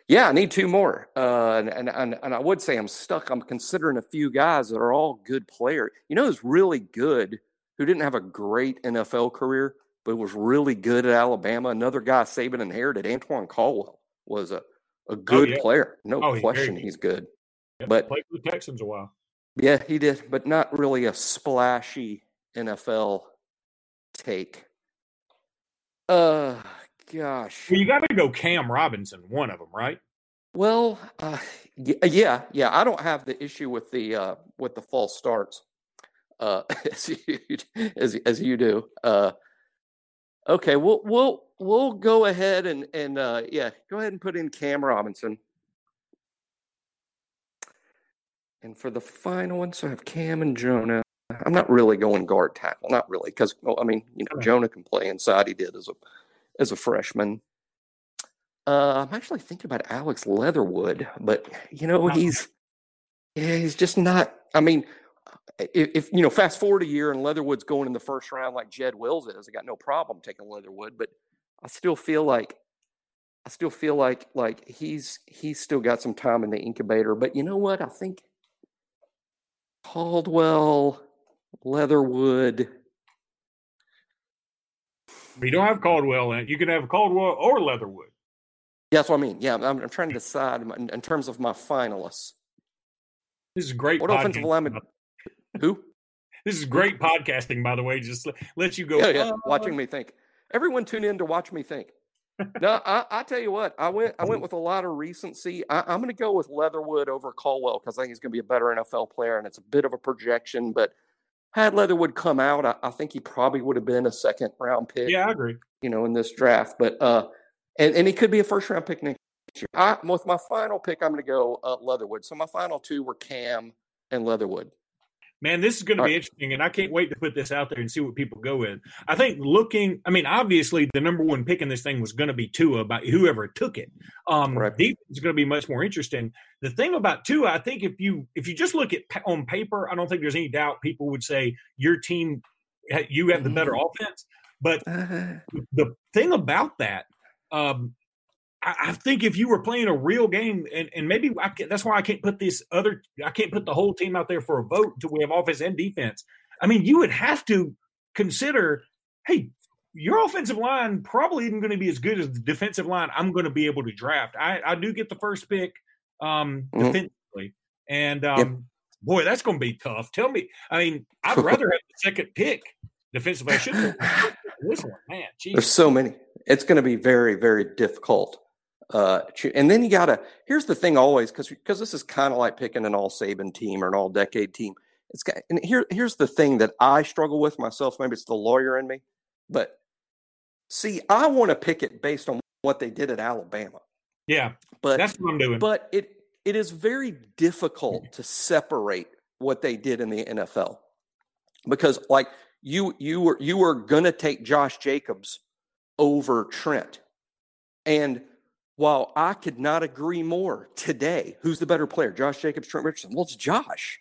Yeah, 0.07 0.29
I 0.29 0.31
need 0.31 0.51
two 0.51 0.67
more. 0.69 1.09
Uh, 1.17 1.57
and, 1.57 1.89
and, 1.89 2.17
and, 2.23 2.33
I 2.33 2.39
would 2.39 2.61
say 2.61 2.77
I'm 2.77 2.87
stuck. 2.87 3.29
I'm 3.29 3.41
considering 3.41 3.97
a 3.97 4.01
few 4.01 4.31
guys 4.31 4.69
that 4.69 4.77
are 4.77 4.93
all 4.93 5.21
good 5.25 5.47
players. 5.49 5.91
You 6.07 6.15
know, 6.15 6.25
who's 6.25 6.43
really 6.45 6.79
good, 6.79 7.39
who 7.77 7.85
didn't 7.85 8.03
have 8.03 8.15
a 8.15 8.21
great 8.21 8.81
NFL 8.83 9.33
career, 9.33 9.75
but 10.05 10.15
was 10.15 10.33
really 10.33 10.75
good 10.75 11.05
at 11.05 11.11
Alabama. 11.11 11.69
Another 11.69 11.99
guy 11.99 12.23
Saban 12.23 12.61
inherited, 12.61 13.05
Antoine 13.05 13.47
Caldwell, 13.47 13.99
was 14.25 14.51
a, 14.51 14.61
a 15.09 15.17
good 15.17 15.49
Oh, 15.49 15.51
yeah. 15.53 15.61
player. 15.61 15.97
No 16.05 16.23
Oh, 16.23 16.33
he's 16.33 16.41
question 16.41 16.75
good. 16.75 16.83
he's 16.83 16.95
good. 16.95 17.27
But- 17.85 18.07
played 18.07 18.23
for 18.31 18.39
the 18.41 18.49
Texans 18.49 18.81
a 18.81 18.85
while. 18.85 19.11
Yeah, 19.59 19.81
he 19.87 19.97
did, 19.99 20.23
but 20.29 20.45
not 20.47 20.77
really 20.77 21.05
a 21.05 21.13
splashy 21.13 22.21
NFL 22.55 23.23
take. 24.13 24.65
Uh, 26.07 26.55
gosh. 27.11 27.69
Well, 27.69 27.79
you 27.79 27.85
got 27.85 28.03
to 28.09 28.15
go 28.15 28.29
Cam 28.29 28.71
Robinson, 28.71 29.21
one 29.27 29.49
of 29.49 29.59
them, 29.59 29.69
right? 29.73 29.99
Well, 30.53 30.99
uh, 31.19 31.37
yeah, 31.75 32.41
yeah. 32.51 32.75
I 32.75 32.83
don't 32.83 32.99
have 32.99 33.25
the 33.25 33.41
issue 33.43 33.69
with 33.69 33.91
the 33.91 34.15
uh, 34.15 34.35
with 34.57 34.75
the 34.75 34.81
false 34.81 35.17
starts, 35.17 35.63
uh, 36.39 36.63
as 36.91 37.09
you 37.09 37.39
as, 37.95 38.15
as 38.25 38.41
you 38.41 38.57
do. 38.57 38.89
Uh, 39.03 39.33
okay, 40.49 40.75
we'll 40.75 41.01
we'll 41.03 41.43
we'll 41.59 41.93
go 41.93 42.25
ahead 42.25 42.65
and 42.65 42.87
and 42.93 43.19
uh, 43.19 43.43
yeah, 43.51 43.69
go 43.89 43.99
ahead 43.99 44.13
and 44.13 44.21
put 44.21 44.35
in 44.35 44.49
Cam 44.49 44.83
Robinson. 44.83 45.37
And 48.63 48.75
for 48.75 48.89
the 48.89 49.01
final 49.01 49.59
one, 49.59 49.73
so 49.73 49.87
I 49.87 49.91
have 49.91 50.03
Cam 50.03 50.41
and 50.41 50.57
Jonah. 50.57 51.03
I'm 51.45 51.53
not 51.53 51.69
really 51.69 51.97
going 51.97 52.25
guard 52.25 52.55
tackle, 52.55 52.89
not 52.89 53.07
really, 53.09 53.29
because 53.29 53.53
well, 53.61 53.77
I 53.79 53.83
mean, 53.83 54.01
you 54.15 54.25
know, 54.25 54.41
Jonah 54.41 54.69
can 54.69 54.83
play 54.83 55.07
inside. 55.07 55.47
He 55.47 55.53
did 55.53 55.75
as 55.75 55.87
a 55.87 55.93
as 56.59 56.71
a 56.71 56.75
freshman. 56.75 57.41
Uh, 58.65 59.05
I'm 59.07 59.15
actually 59.15 59.39
thinking 59.39 59.67
about 59.67 59.89
Alex 59.89 60.27
Leatherwood, 60.27 61.07
but 61.19 61.47
you 61.71 61.87
know 61.87 62.07
he's 62.07 62.49
he's 63.35 63.75
just 63.75 63.97
not. 63.97 64.33
I 64.53 64.59
mean, 64.59 64.83
if, 65.59 65.89
if, 65.93 66.13
you 66.13 66.21
know, 66.21 66.29
fast 66.29 66.59
forward 66.59 66.83
a 66.83 66.85
year 66.85 67.11
and 67.11 67.23
Leatherwood's 67.23 67.63
going 67.63 67.87
in 67.87 67.93
the 67.93 67.99
first 67.99 68.31
round 68.31 68.55
like 68.55 68.69
Jed 68.69 68.95
Wills 68.95 69.27
is, 69.27 69.47
I 69.47 69.51
got 69.51 69.65
no 69.65 69.75
problem 69.75 70.19
taking 70.21 70.49
Leatherwood, 70.49 70.97
but 70.97 71.09
I 71.63 71.67
still 71.67 71.95
feel 71.95 72.23
like 72.23 72.55
I 73.45 73.49
still 73.49 73.69
feel 73.69 73.95
like 73.95 74.27
like 74.35 74.67
he's 74.67 75.19
he's 75.25 75.59
still 75.59 75.79
got 75.79 76.01
some 76.01 76.13
time 76.13 76.43
in 76.43 76.49
the 76.49 76.59
incubator. 76.59 77.15
But 77.15 77.35
you 77.35 77.43
know 77.43 77.57
what? 77.57 77.81
I 77.81 77.85
think 77.85 78.21
Caldwell, 79.83 81.01
Leatherwood. 81.63 82.67
You 85.41 85.51
don't 85.51 85.65
have 85.67 85.81
Caldwell 85.81 86.31
in 86.33 86.39
it. 86.39 86.49
You 86.49 86.57
can 86.57 86.69
have 86.69 86.87
Caldwell 86.89 87.35
or 87.39 87.61
Leatherwood. 87.61 88.07
Yeah, 88.91 88.99
that's 88.99 89.09
what 89.09 89.17
I 89.17 89.21
mean. 89.21 89.37
Yeah, 89.39 89.55
I'm, 89.55 89.63
I'm 89.63 89.89
trying 89.89 90.09
to 90.09 90.13
decide 90.13 90.61
in, 90.61 90.89
in, 90.89 91.01
terms 91.01 91.27
of 91.27 91.39
my 91.39 91.51
finalists. 91.51 92.33
This 93.55 93.65
is 93.65 93.73
great. 93.73 93.99
What 93.99 94.09
offensive 94.09 94.43
lineman? 94.43 94.79
Who? 95.59 95.83
This 96.45 96.59
is 96.59 96.63
great 96.63 96.97
podcasting, 96.97 97.61
by 97.61 97.75
the 97.75 97.83
way. 97.83 97.99
Just 97.99 98.25
let, 98.25 98.35
let 98.55 98.77
you 98.77 98.85
go. 98.85 98.99
Yeah, 98.99 99.09
yeah. 99.09 99.21
Uh, 99.23 99.33
watching 99.45 99.75
me 99.75 99.85
think. 99.85 100.13
Everyone 100.53 100.85
tune 100.85 101.03
in 101.03 101.17
to 101.17 101.25
watch 101.25 101.51
me 101.51 101.61
think. 101.61 101.89
no, 102.61 102.79
I, 102.85 103.03
I, 103.11 103.23
tell 103.23 103.39
you 103.39 103.51
what, 103.51 103.75
I 103.77 103.89
went 103.89 104.15
I 104.17 104.23
went 104.23 104.41
with 104.41 104.53
a 104.53 104.57
lot 104.57 104.85
of 104.85 104.91
recency. 104.95 105.63
I, 105.69 105.93
am 105.93 105.99
going 105.99 106.07
to 106.07 106.13
go 106.13 106.31
with 106.31 106.47
Leatherwood 106.47 107.09
over 107.09 107.33
Caldwell 107.33 107.81
because 107.83 107.97
I 107.97 108.03
think 108.03 108.11
he's 108.11 108.19
going 108.19 108.29
to 108.29 108.33
be 108.33 108.39
a 108.39 108.43
better 108.43 108.65
NFL 108.65 109.11
player, 109.11 109.37
and 109.37 109.45
it's 109.45 109.57
a 109.57 109.61
bit 109.61 109.83
of 109.83 109.91
a 109.91 109.97
projection. 109.97 110.71
But 110.71 110.93
had 111.53 111.73
Leatherwood 111.73 112.15
come 112.15 112.39
out, 112.39 112.65
I, 112.65 112.75
I 112.83 112.91
think 112.91 113.13
he 113.13 113.19
probably 113.19 113.61
would 113.61 113.75
have 113.75 113.85
been 113.85 114.05
a 114.05 114.11
second 114.11 114.51
round 114.59 114.89
pick. 114.89 115.09
Yeah, 115.09 115.27
I 115.27 115.31
agree. 115.31 115.57
You 115.81 115.89
know, 115.89 116.05
in 116.05 116.13
this 116.13 116.31
draft, 116.33 116.75
but 116.79 117.01
uh, 117.01 117.27
and, 117.79 117.95
and 117.95 118.07
he 118.07 118.13
could 118.13 118.31
be 118.31 118.39
a 118.39 118.43
first 118.43 118.69
round 118.69 118.85
pick 118.85 119.03
next 119.03 119.17
year. 119.55 119.67
I, 119.73 119.97
with 120.03 120.25
my 120.25 120.37
final 120.49 120.79
pick, 120.79 120.99
I'm 121.01 121.11
going 121.11 121.23
to 121.23 121.27
go 121.27 121.59
uh, 121.63 121.77
Leatherwood. 121.81 122.25
So 122.25 122.35
my 122.35 122.47
final 122.47 122.79
two 122.79 123.03
were 123.03 123.15
Cam 123.15 123.73
and 124.11 124.25
Leatherwood. 124.25 124.71
Man, 125.39 125.61
this 125.61 125.77
is 125.77 125.83
going 125.83 125.99
to 125.99 126.03
be 126.03 126.15
interesting, 126.15 126.53
and 126.53 126.63
I 126.63 126.69
can't 126.69 126.91
wait 126.91 127.09
to 127.11 127.15
put 127.15 127.35
this 127.35 127.51
out 127.51 127.69
there 127.69 127.79
and 127.79 127.91
see 127.91 127.99
what 127.99 128.15
people 128.15 128.41
go 128.41 128.57
with. 128.57 128.79
I 129.07 129.15
think 129.15 129.37
looking, 129.39 130.01
I 130.03 130.09
mean, 130.09 130.25
obviously 130.25 130.89
the 130.93 131.01
number 131.01 131.23
one 131.23 131.45
pick 131.45 131.61
in 131.61 131.69
this 131.69 131.83
thing 131.83 132.01
was 132.01 132.11
going 132.11 132.29
to 132.29 132.33
be 132.33 132.47
Tua, 132.47 132.79
about 132.79 133.05
whoever 133.05 133.47
took 133.47 133.77
it. 133.77 133.91
Um, 134.27 134.57
right. 134.57 134.75
Defense 134.75 134.97
is 135.11 135.19
going 135.19 135.35
to 135.35 135.37
be 135.37 135.45
much 135.45 135.69
more 135.69 135.83
interesting. 135.83 136.33
The 136.61 136.71
thing 136.71 136.95
about 136.95 137.23
Tua, 137.23 137.51
I 137.51 137.59
think 137.59 137.83
if 137.83 137.99
you 137.99 138.27
if 138.35 138.47
you 138.47 138.55
just 138.55 138.73
look 138.73 138.93
at 138.93 139.03
on 139.25 139.45
paper, 139.45 139.89
I 139.91 139.95
don't 139.95 140.07
think 140.07 140.21
there's 140.21 140.35
any 140.35 140.49
doubt 140.49 140.81
people 140.81 141.11
would 141.11 141.23
say 141.23 141.55
your 141.77 141.97
team, 141.97 142.41
you 143.09 143.29
have 143.29 143.43
the 143.43 143.51
better 143.51 143.73
mm-hmm. 143.73 144.05
offense. 144.05 144.25
But 144.59 144.83
the 145.73 145.93
thing 146.13 146.31
about 146.31 146.79
that, 146.79 147.05
um, 147.51 147.93
I, 148.79 148.91
think 148.91 149.23
if 149.23 149.37
you 149.37 149.47
were 149.49 149.59
playing 149.59 149.87
a 149.87 149.95
real 149.95 150.27
game, 150.27 150.65
and, 150.73 150.89
and 150.95 151.07
maybe 151.07 151.31
that's 151.69 151.85
why 151.85 151.97
I 151.97 152.01
can't 152.01 152.21
put 152.21 152.39
this 152.39 152.63
other, 152.71 153.01
I 153.23 153.29
can't 153.29 153.51
put 153.51 153.65
the 153.65 153.73
whole 153.73 153.93
team 153.93 154.15
out 154.15 154.27
there 154.27 154.41
for 154.41 154.59
a 154.59 154.63
vote 154.63 154.93
until 154.95 155.11
we 155.11 155.21
have 155.21 155.31
offense 155.31 155.61
and 155.61 155.77
defense. 155.77 156.23
I 156.61 156.67
mean, 156.67 156.83
you 156.83 156.99
would 156.99 157.11
have 157.11 157.45
to 157.45 157.75
consider, 158.15 158.83
hey, 159.25 159.49
your 159.93 160.23
offensive 160.25 160.57
line 160.57 161.01
probably 161.01 161.45
even 161.45 161.59
going 161.59 161.71
to 161.71 161.77
be 161.77 161.89
as 161.89 161.99
good 161.99 162.19
as 162.19 162.31
the 162.31 162.39
defensive 162.39 162.85
line 162.85 163.09
I'm 163.15 163.31
going 163.31 163.45
to 163.45 163.51
be 163.51 163.65
able 163.65 163.83
to 163.83 163.91
draft. 163.91 164.35
I, 164.39 164.61
I 164.65 164.75
do 164.75 164.93
get 164.93 165.09
the 165.09 165.15
first 165.15 165.49
pick 165.49 165.73
um, 166.21 166.67
mm-hmm. 166.73 166.79
defensively, 166.79 167.53
and 167.89 168.25
um, 168.25 168.39
yep. 168.39 168.57
boy, 169.01 169.23
that's 169.23 169.41
going 169.41 169.59
to 169.59 169.65
be 169.65 169.73
tough. 169.73 170.11
Tell 170.11 170.29
me, 170.29 170.49
I 170.69 170.77
mean, 170.77 171.05
I'd 171.23 171.37
rather 171.43 171.69
have 171.71 171.79
the 171.89 172.09
second 172.09 172.29
pick 172.35 172.63
defensively. 173.13 173.53
I 173.53 173.57
should 173.57 173.95
this 174.61 174.83
one, 174.83 174.93
man. 175.09 175.27
Geez. 175.39 175.53
There's 175.53 175.71
so 175.71 175.89
many. 175.89 176.13
It's 176.45 176.63
going 176.63 176.77
to 176.77 176.81
be 176.81 176.95
very, 176.95 177.35
very 177.35 177.75
difficult 177.75 178.39
uh, 178.93 179.21
and 179.53 179.69
then 179.69 179.83
you 179.83 179.89
gotta. 179.89 180.19
Here's 180.45 180.65
the 180.65 180.75
thing, 180.75 180.97
always, 180.97 181.31
because 181.31 181.49
because 181.49 181.79
this 181.79 181.93
is 181.93 182.03
kind 182.03 182.31
of 182.31 182.37
like 182.37 182.57
picking 182.57 182.85
an 182.85 182.95
all 182.95 183.09
Saban 183.09 183.53
team 183.53 183.83
or 183.83 183.87
an 183.87 183.95
all 183.95 184.09
decade 184.09 184.53
team. 184.53 184.73
It's 185.09 185.23
got, 185.23 185.37
and 185.49 185.63
here 185.63 185.85
here's 185.89 186.15
the 186.15 186.27
thing 186.27 186.57
that 186.59 186.71
I 186.79 187.03
struggle 187.03 187.39
with 187.39 187.59
myself. 187.59 187.97
Maybe 187.99 188.13
it's 188.13 188.25
the 188.25 188.33
lawyer 188.33 188.77
in 188.77 188.87
me, 188.87 189.01
but 189.49 189.79
see, 190.69 191.01
I 191.09 191.27
want 191.27 191.49
to 191.49 191.55
pick 191.55 191.83
it 191.83 192.01
based 192.01 192.29
on 192.29 192.39
what 192.61 192.79
they 192.79 192.89
did 192.89 193.11
at 193.11 193.19
Alabama. 193.19 193.79
Yeah, 194.25 194.53
but 194.81 194.97
that's 194.97 195.15
what 195.19 195.31
I'm 195.31 195.37
doing. 195.37 195.59
But 195.59 195.89
it 195.91 196.11
it 196.45 196.55
is 196.55 196.71
very 196.71 197.13
difficult 197.35 198.13
to 198.13 198.23
separate 198.23 199.07
what 199.39 199.61
they 199.61 199.75
did 199.75 199.99
in 199.99 200.09
the 200.09 200.23
NFL 200.23 200.77
because, 201.67 201.99
like 202.09 202.27
you 202.61 202.95
you 202.99 203.19
were 203.19 203.37
you 203.41 203.57
were 203.57 203.75
gonna 203.75 204.13
take 204.13 204.45
Josh 204.45 204.77
Jacobs 204.77 205.39
over 205.99 206.45
Trent, 206.45 207.01
and 207.85 208.21
while 208.77 209.11
I 209.15 209.33
could 209.33 209.59
not 209.59 209.83
agree 209.83 210.23
more 210.23 210.69
today, 210.75 211.35
who's 211.41 211.59
the 211.59 211.65
better 211.65 211.85
player, 211.85 212.11
Josh 212.11 212.41
Jacobs, 212.41 212.67
Trent 212.67 212.85
Richardson? 212.85 213.13
Well, 213.13 213.25
it's 213.25 213.35
Josh. 213.35 213.99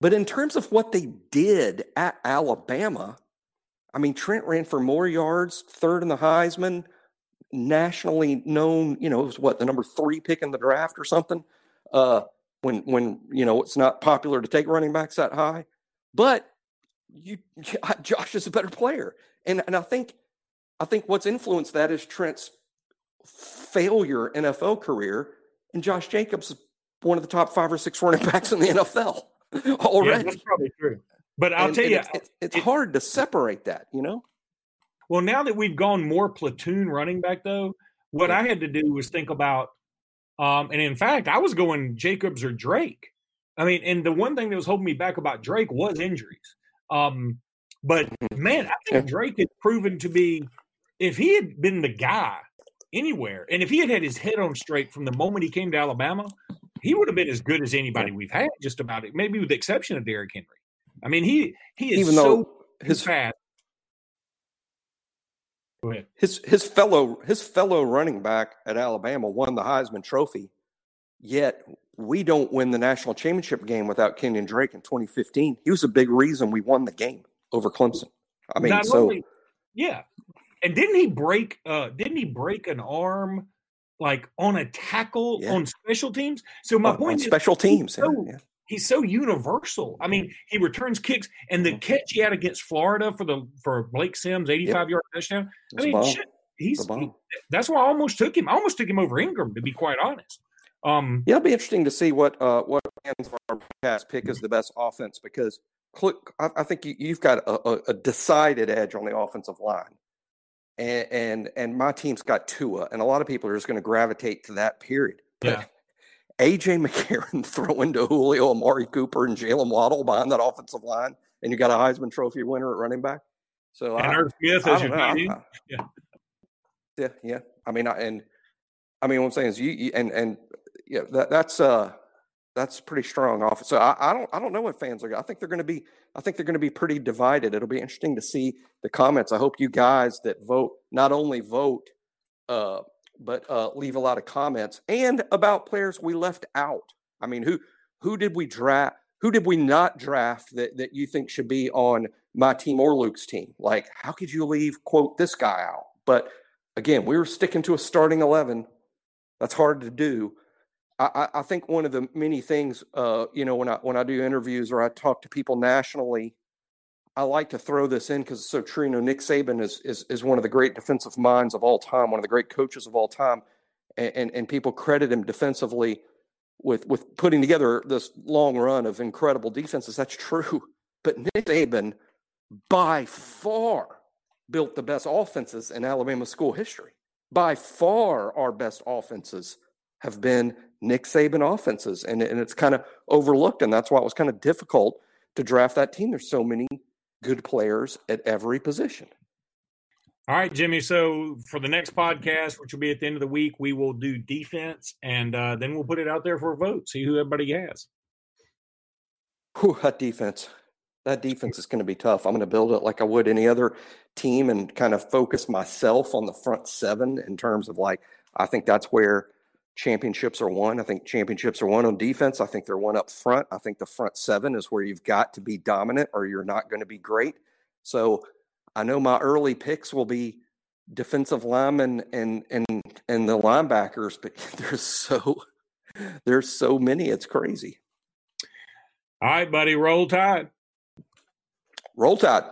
But 0.00 0.14
in 0.14 0.24
terms 0.24 0.56
of 0.56 0.72
what 0.72 0.92
they 0.92 1.06
did 1.30 1.84
at 1.94 2.18
Alabama, 2.24 3.18
I 3.92 3.98
mean, 3.98 4.14
Trent 4.14 4.46
ran 4.46 4.64
for 4.64 4.80
more 4.80 5.06
yards, 5.06 5.62
third 5.68 6.02
in 6.02 6.08
the 6.08 6.16
Heisman, 6.16 6.84
nationally 7.52 8.42
known, 8.46 8.96
you 9.00 9.10
know, 9.10 9.20
it 9.20 9.26
was 9.26 9.38
what, 9.38 9.58
the 9.58 9.66
number 9.66 9.82
three 9.82 10.20
pick 10.20 10.40
in 10.40 10.50
the 10.50 10.58
draft 10.58 10.98
or 10.98 11.04
something? 11.04 11.44
Uh, 11.92 12.22
when 12.62 12.78
when 12.80 13.20
you 13.30 13.44
know 13.44 13.62
it's 13.62 13.76
not 13.76 14.00
popular 14.00 14.40
to 14.40 14.48
take 14.48 14.66
running 14.66 14.92
backs 14.92 15.16
that 15.16 15.32
high. 15.32 15.64
But 16.14 16.48
you 17.08 17.38
Josh 18.02 18.34
is 18.34 18.46
a 18.46 18.50
better 18.50 18.68
player. 18.68 19.14
And 19.46 19.62
and 19.66 19.76
I 19.76 19.82
think 19.82 20.14
I 20.78 20.84
think 20.84 21.04
what's 21.08 21.26
influenced 21.26 21.72
that 21.74 21.90
is 21.90 22.04
Trent's 22.04 22.50
failure 23.24 24.30
NFL 24.34 24.82
career, 24.82 25.30
and 25.74 25.82
Josh 25.82 26.08
Jacobs 26.08 26.50
is 26.50 26.56
one 27.02 27.16
of 27.18 27.22
the 27.22 27.28
top 27.28 27.52
five 27.54 27.72
or 27.72 27.78
six 27.78 28.02
running 28.02 28.24
backs 28.24 28.52
in 28.52 28.60
the 28.60 28.66
NFL 28.66 29.22
already. 29.80 30.18
Yeah, 30.18 30.22
that's 30.30 30.42
probably 30.42 30.72
true. 30.78 31.00
But 31.38 31.54
I'll 31.54 31.68
and, 31.68 31.74
tell 31.74 31.84
you, 31.84 31.98
it's, 31.98 32.08
it's, 32.12 32.30
it's 32.40 32.56
it, 32.56 32.62
hard 32.62 32.92
to 32.94 33.00
separate 33.00 33.64
that, 33.64 33.86
you 33.92 34.02
know. 34.02 34.22
Well, 35.08 35.22
now 35.22 35.42
that 35.42 35.56
we've 35.56 35.74
gone 35.74 36.06
more 36.06 36.28
platoon 36.28 36.88
running 36.88 37.20
back, 37.20 37.42
though, 37.42 37.74
what. 38.10 38.30
I 38.30 38.42
had 38.42 38.60
to 38.60 38.68
do 38.68 38.92
was 38.92 39.08
think 39.08 39.30
about, 39.30 39.70
um, 40.38 40.70
and 40.70 40.80
in 40.80 40.94
fact, 40.94 41.28
I 41.28 41.38
was 41.38 41.54
going 41.54 41.96
Jacobs 41.96 42.44
or 42.44 42.52
Drake. 42.52 43.08
I 43.56 43.64
mean, 43.64 43.82
and 43.84 44.04
the 44.04 44.12
one 44.12 44.36
thing 44.36 44.50
that 44.50 44.56
was 44.56 44.66
holding 44.66 44.84
me 44.84 44.92
back 44.92 45.16
about 45.16 45.42
Drake 45.42 45.72
was 45.72 45.98
injuries. 45.98 46.56
Um, 46.90 47.38
but 47.82 48.08
man, 48.36 48.66
I 48.66 48.72
think. 48.88 49.08
Drake 49.08 49.38
had 49.38 49.48
proven 49.60 49.98
to 50.00 50.08
be, 50.08 50.48
if 50.98 51.16
he 51.16 51.34
had 51.34 51.60
been 51.60 51.80
the 51.80 51.88
guy 51.88 52.38
anywhere. 52.92 53.46
And 53.50 53.62
if 53.62 53.70
he 53.70 53.78
had 53.78 53.90
had 53.90 54.02
his 54.02 54.16
head 54.16 54.38
on 54.38 54.54
straight 54.54 54.92
from 54.92 55.04
the 55.04 55.12
moment 55.12 55.44
he 55.44 55.50
came 55.50 55.70
to 55.72 55.78
Alabama, 55.78 56.28
he 56.82 56.94
would 56.94 57.08
have 57.08 57.14
been 57.14 57.28
as 57.28 57.40
good 57.40 57.62
as 57.62 57.74
anybody 57.74 58.10
we've 58.10 58.30
had, 58.30 58.48
just 58.60 58.80
about 58.80 59.04
it. 59.04 59.14
Maybe 59.14 59.38
with 59.38 59.48
the 59.48 59.54
exception 59.54 59.96
of 59.96 60.04
Derrick 60.04 60.30
Henry. 60.32 60.46
I 61.02 61.08
mean, 61.08 61.24
he 61.24 61.54
he 61.76 61.94
is 61.94 62.00
Even 62.00 62.14
so 62.14 62.50
his 62.82 63.02
fast. 63.02 63.34
Go 65.82 65.92
ahead. 65.92 66.06
His 66.16 66.40
his 66.44 66.66
fellow 66.66 67.20
his 67.26 67.42
fellow 67.42 67.82
running 67.82 68.22
back 68.22 68.56
at 68.66 68.76
Alabama 68.76 69.28
won 69.28 69.54
the 69.54 69.62
Heisman 69.62 70.04
Trophy, 70.04 70.50
yet 71.20 71.64
we 71.96 72.22
don't 72.22 72.52
win 72.52 72.70
the 72.70 72.78
national 72.78 73.14
championship 73.14 73.64
game 73.66 73.86
without 73.86 74.16
Kenyan 74.16 74.46
Drake 74.46 74.74
in 74.74 74.80
2015. 74.80 75.58
He 75.62 75.70
was 75.70 75.84
a 75.84 75.88
big 75.88 76.08
reason 76.08 76.50
we 76.50 76.60
won 76.60 76.84
the 76.84 76.92
game 76.92 77.24
over 77.52 77.70
Clemson. 77.70 78.10
I 78.54 78.58
mean, 78.58 78.70
Not 78.70 78.86
so 78.86 79.02
only, 79.02 79.24
yeah, 79.74 80.02
and 80.62 80.74
didn't 80.74 80.96
he 80.96 81.06
break? 81.06 81.58
uh 81.66 81.88
Didn't 81.90 82.16
he 82.16 82.24
break 82.24 82.66
an 82.66 82.80
arm? 82.80 83.48
Like 83.98 84.28
on 84.38 84.56
a 84.56 84.64
tackle 84.64 85.40
yeah. 85.42 85.52
on 85.52 85.66
special 85.66 86.10
teams. 86.10 86.42
So 86.64 86.78
my 86.78 86.96
point 86.96 87.20
is, 87.20 87.26
special 87.26 87.54
teams. 87.54 87.96
He's 87.96 88.04
so, 88.04 88.24
yeah. 88.26 88.36
he's 88.66 88.88
so 88.88 89.02
universal. 89.02 89.98
I 90.00 90.08
mean, 90.08 90.32
he 90.48 90.56
returns 90.56 90.98
kicks, 90.98 91.28
and 91.50 91.66
the 91.66 91.76
catch 91.76 92.12
he 92.12 92.20
had 92.20 92.32
against 92.32 92.62
Florida 92.62 93.12
for 93.12 93.24
the 93.24 93.46
for 93.62 93.88
Blake 93.92 94.16
Sims, 94.16 94.48
eighty-five 94.48 94.88
yard 94.88 95.02
touchdown. 95.14 95.50
I 95.78 95.82
mean, 95.82 96.02
shit, 96.02 96.26
he's 96.56 96.86
he, 96.86 97.10
that's 97.50 97.68
why 97.68 97.80
I 97.82 97.88
almost 97.88 98.16
took 98.16 98.38
him. 98.38 98.48
I 98.48 98.52
almost 98.52 98.78
took 98.78 98.88
him 98.88 98.98
over 98.98 99.18
Ingram, 99.18 99.54
to 99.54 99.60
be 99.60 99.72
quite 99.72 99.98
honest. 100.02 100.40
Um, 100.82 101.24
yeah, 101.26 101.36
it'll 101.36 101.44
be 101.44 101.52
interesting 101.52 101.84
to 101.84 101.90
see 101.90 102.10
what 102.10 102.40
uh, 102.40 102.62
what 102.62 102.82
fans 103.04 103.28
of 103.28 103.34
our 103.50 103.58
podcast 103.84 104.08
pick 104.08 104.28
is 104.30 104.40
the 104.40 104.48
best 104.48 104.72
offense 104.78 105.18
because 105.18 105.60
I, 106.38 106.48
I 106.56 106.62
think 106.62 106.84
you, 106.84 107.08
have 107.08 107.20
got 107.20 107.38
a, 107.46 107.90
a, 107.90 107.94
decided 107.94 108.70
edge 108.70 108.94
on 108.94 109.04
the 109.04 109.16
offensive 109.16 109.56
line 109.60 109.90
and 110.80 111.12
and, 111.12 111.50
and 111.56 111.76
my 111.76 111.92
team's 111.92 112.22
got 112.22 112.48
Tua, 112.48 112.88
and 112.90 113.02
a 113.02 113.04
lot 113.04 113.20
of 113.20 113.26
people 113.26 113.50
are 113.50 113.54
just 113.54 113.68
going 113.68 113.76
to 113.76 113.82
gravitate 113.82 114.44
to 114.44 114.52
that 114.54 114.80
period. 114.80 115.20
Yeah. 115.44 115.64
AJ 116.38 116.86
McCarron 116.86 117.44
throwing 117.46 117.92
to 117.92 118.06
Julio, 118.06 118.50
Amari 118.50 118.86
Cooper, 118.86 119.26
and 119.26 119.36
Jaylen 119.36 119.68
Waddle 119.68 120.04
behind 120.04 120.32
that 120.32 120.42
offensive 120.42 120.82
line, 120.82 121.14
and 121.42 121.52
you 121.52 121.58
got 121.58 121.70
a 121.70 121.74
Heisman 121.74 122.10
Trophy 122.10 122.42
winner 122.44 122.72
at 122.72 122.78
running 122.78 123.02
back. 123.02 123.20
So 123.72 123.98
and 123.98 124.16
Irv 124.16 124.32
Smith 124.40 124.66
as 124.66 124.80
your 124.80 124.96
know, 124.96 125.42
yeah, 125.68 125.84
yeah, 126.96 127.08
yeah. 127.22 127.38
I 127.66 127.72
mean, 127.72 127.86
I, 127.86 127.98
and 127.98 128.22
I 129.02 129.06
mean, 129.06 129.20
what 129.20 129.26
I'm 129.26 129.32
saying 129.32 129.48
is 129.48 129.60
you, 129.60 129.70
you 129.70 129.90
and 129.94 130.10
and 130.12 130.38
yeah, 130.86 131.02
that, 131.12 131.28
that's 131.28 131.60
uh 131.60 131.92
that's 132.54 132.80
pretty 132.80 133.06
strong 133.06 133.42
off. 133.42 133.64
So 133.64 133.78
I, 133.78 133.96
I, 133.98 134.12
don't 134.12 134.28
I 134.32 134.38
don't 134.38 134.52
know 134.52 134.60
what 134.60 134.80
fans 134.80 135.04
are. 135.04 135.16
I 135.16 135.22
think 135.22 135.38
they're 135.38 135.48
going 135.48 135.58
to 135.58 135.64
be 135.64 135.84
I 136.14 136.20
think 136.20 136.36
they're 136.36 136.44
going 136.44 136.54
to 136.54 136.58
be 136.58 136.70
pretty 136.70 136.98
divided. 136.98 137.54
It'll 137.54 137.68
be 137.68 137.78
interesting 137.78 138.16
to 138.16 138.22
see 138.22 138.54
the 138.82 138.88
comments. 138.88 139.32
I 139.32 139.38
hope 139.38 139.54
you 139.58 139.68
guys 139.68 140.20
that 140.24 140.44
vote 140.44 140.72
not 140.90 141.12
only 141.12 141.40
vote 141.40 141.88
uh, 142.48 142.80
but 143.20 143.48
uh, 143.48 143.70
leave 143.74 143.96
a 143.96 144.00
lot 144.00 144.18
of 144.18 144.24
comments 144.24 144.80
and 144.88 145.22
about 145.30 145.66
players 145.66 146.00
we 146.00 146.14
left 146.14 146.46
out. 146.54 146.92
I 147.20 147.26
mean, 147.26 147.42
who 147.42 147.60
who 148.00 148.16
did 148.16 148.34
we 148.34 148.46
draft? 148.46 148.96
Who 149.20 149.30
did 149.30 149.46
we 149.46 149.56
not 149.56 149.98
draft 149.98 150.54
that 150.56 150.76
that 150.78 150.94
you 150.94 151.06
think 151.06 151.30
should 151.30 151.48
be 151.48 151.70
on 151.70 152.08
my 152.34 152.54
team 152.54 152.80
or 152.80 152.94
Luke's 152.94 153.26
team? 153.26 153.54
Like, 153.58 153.88
how 153.94 154.12
could 154.12 154.32
you 154.32 154.44
leave 154.44 154.82
quote 154.84 155.18
this 155.18 155.34
guy 155.34 155.64
out? 155.68 155.84
But 156.06 156.28
again, 156.76 157.04
we 157.04 157.16
were 157.16 157.26
sticking 157.26 157.62
to 157.62 157.74
a 157.74 157.78
starting 157.78 158.22
eleven. 158.22 158.66
That's 159.38 159.54
hard 159.54 159.82
to 159.82 159.90
do. 159.90 160.32
I, 161.00 161.28
I 161.34 161.42
think 161.42 161.68
one 161.68 161.86
of 161.86 161.92
the 161.92 162.08
many 162.14 162.42
things, 162.42 162.84
uh, 162.92 163.26
you 163.32 163.46
know, 163.46 163.56
when 163.56 163.68
I 163.68 163.76
when 163.76 163.96
I 163.96 164.02
do 164.02 164.22
interviews 164.22 164.70
or 164.70 164.82
I 164.82 164.90
talk 164.90 165.22
to 165.22 165.28
people 165.30 165.56
nationally, 165.56 166.34
I 167.16 167.22
like 167.22 167.48
to 167.50 167.58
throw 167.58 167.86
this 167.86 168.10
in 168.10 168.20
because 168.20 168.40
it's 168.40 168.50
so 168.50 168.60
true. 168.60 168.84
You 168.84 168.90
know, 168.90 169.00
Nick 169.00 169.20
Saban 169.20 169.62
is, 169.62 169.80
is 169.84 170.04
is 170.10 170.22
one 170.22 170.38
of 170.38 170.42
the 170.42 170.48
great 170.50 170.74
defensive 170.74 171.16
minds 171.16 171.54
of 171.54 171.62
all 171.62 171.78
time, 171.78 172.10
one 172.10 172.18
of 172.18 172.22
the 172.22 172.28
great 172.28 172.50
coaches 172.50 172.86
of 172.86 172.94
all 172.94 173.08
time, 173.08 173.40
and 173.96 174.12
and, 174.14 174.30
and 174.34 174.48
people 174.48 174.72
credit 174.72 175.10
him 175.10 175.24
defensively 175.24 176.00
with 176.62 176.86
with 176.86 177.16
putting 177.16 177.40
together 177.40 177.82
this 177.86 178.10
long 178.24 178.58
run 178.58 178.84
of 178.84 179.00
incredible 179.00 179.50
defenses. 179.50 179.96
That's 179.96 180.16
true, 180.16 180.64
but 181.02 181.16
Nick 181.18 181.46
Saban 181.46 181.94
by 182.68 183.06
far 183.06 183.88
built 184.50 184.74
the 184.74 184.82
best 184.82 185.06
offenses 185.08 185.70
in 185.70 185.84
Alabama 185.84 186.26
school 186.26 186.52
history. 186.52 186.90
By 187.32 187.54
far, 187.54 188.36
our 188.36 188.52
best 188.52 188.82
offenses 188.86 189.56
have 190.00 190.20
been 190.20 190.54
Nick 190.80 191.04
Saban 191.04 191.54
offenses, 191.54 192.04
and, 192.04 192.22
and 192.22 192.40
it's 192.40 192.54
kind 192.54 192.74
of 192.74 192.84
overlooked, 193.08 193.62
and 193.62 193.72
that's 193.72 193.90
why 193.90 193.98
it 193.98 194.04
was 194.04 194.14
kind 194.14 194.30
of 194.30 194.40
difficult 194.40 194.98
to 195.36 195.44
draft 195.44 195.76
that 195.76 195.92
team. 195.92 196.10
There's 196.10 196.28
so 196.28 196.42
many 196.42 196.66
good 197.22 197.44
players 197.44 197.98
at 198.08 198.20
every 198.24 198.58
position. 198.58 199.08
All 200.28 200.36
right, 200.36 200.52
Jimmy. 200.52 200.80
So 200.80 201.38
for 201.46 201.60
the 201.60 201.68
next 201.68 201.94
podcast, 201.94 202.60
which 202.60 202.72
will 202.72 202.80
be 202.80 202.90
at 202.90 203.00
the 203.00 203.06
end 203.06 203.16
of 203.16 203.20
the 203.20 203.26
week, 203.26 203.54
we 203.58 203.72
will 203.72 203.92
do 203.92 204.16
defense, 204.16 204.94
and 205.02 205.34
uh, 205.34 205.56
then 205.56 205.74
we'll 205.74 205.84
put 205.84 205.98
it 205.98 206.08
out 206.08 206.24
there 206.24 206.38
for 206.38 206.52
a 206.52 206.56
vote. 206.56 206.88
See 206.88 207.04
who 207.04 207.18
everybody 207.18 207.52
has. 207.52 207.86
Whew, 209.58 209.76
that 209.82 209.98
defense. 209.98 210.48
That 211.04 211.22
defense 211.22 211.58
is 211.58 211.66
going 211.66 211.80
to 211.80 211.84
be 211.84 211.94
tough. 211.94 212.26
I'm 212.26 212.32
going 212.32 212.40
to 212.40 212.46
build 212.46 212.72
it 212.72 212.82
like 212.82 213.00
I 213.00 213.04
would 213.04 213.26
any 213.26 213.48
other 213.48 213.74
team, 214.14 214.50
and 214.50 214.72
kind 214.74 214.94
of 214.94 215.10
focus 215.10 215.48
myself 215.48 216.14
on 216.14 216.26
the 216.26 216.32
front 216.32 216.68
seven 216.68 217.22
in 217.26 217.36
terms 217.36 217.68
of 217.68 217.76
like 217.76 218.00
I 218.36 218.46
think 218.46 218.66
that's 218.66 218.86
where 218.86 219.26
championships 219.76 220.40
are 220.40 220.48
won. 220.48 220.80
I 220.80 220.82
think 220.82 221.04
championships 221.04 221.62
are 221.62 221.66
won 221.66 221.86
on 221.86 221.96
defense. 221.96 222.40
I 222.40 222.46
think 222.46 222.66
they're 222.66 222.76
won 222.76 222.96
up 222.96 223.10
front. 223.10 223.46
I 223.50 223.58
think 223.58 223.78
the 223.78 223.86
front 223.86 224.16
seven 224.16 224.54
is 224.54 224.66
where 224.66 224.82
you've 224.82 225.04
got 225.04 225.34
to 225.34 225.40
be 225.40 225.58
dominant 225.58 226.10
or 226.12 226.26
you're 226.26 226.44
not 226.44 226.68
going 226.68 226.80
to 226.80 226.86
be 226.86 226.98
great. 226.98 227.36
So 227.82 228.24
I 228.76 228.84
know 228.84 229.00
my 229.00 229.18
early 229.18 229.54
picks 229.54 229.94
will 229.94 230.04
be 230.04 230.38
defensive 230.92 231.44
linemen 231.44 232.02
and 232.12 232.44
and 232.50 232.66
and 233.08 233.28
the 233.28 233.38
linebackers, 233.38 234.18
but 234.20 234.36
there's 234.56 234.82
so 234.82 235.42
there's 236.24 236.48
so 236.48 236.78
many. 236.78 237.08
It's 237.08 237.26
crazy. 237.26 237.78
All 239.22 239.28
right, 239.28 239.50
buddy. 239.50 239.74
Roll 239.74 240.06
Tide. 240.06 240.50
Roll 241.96 242.16
Tide. 242.16 242.44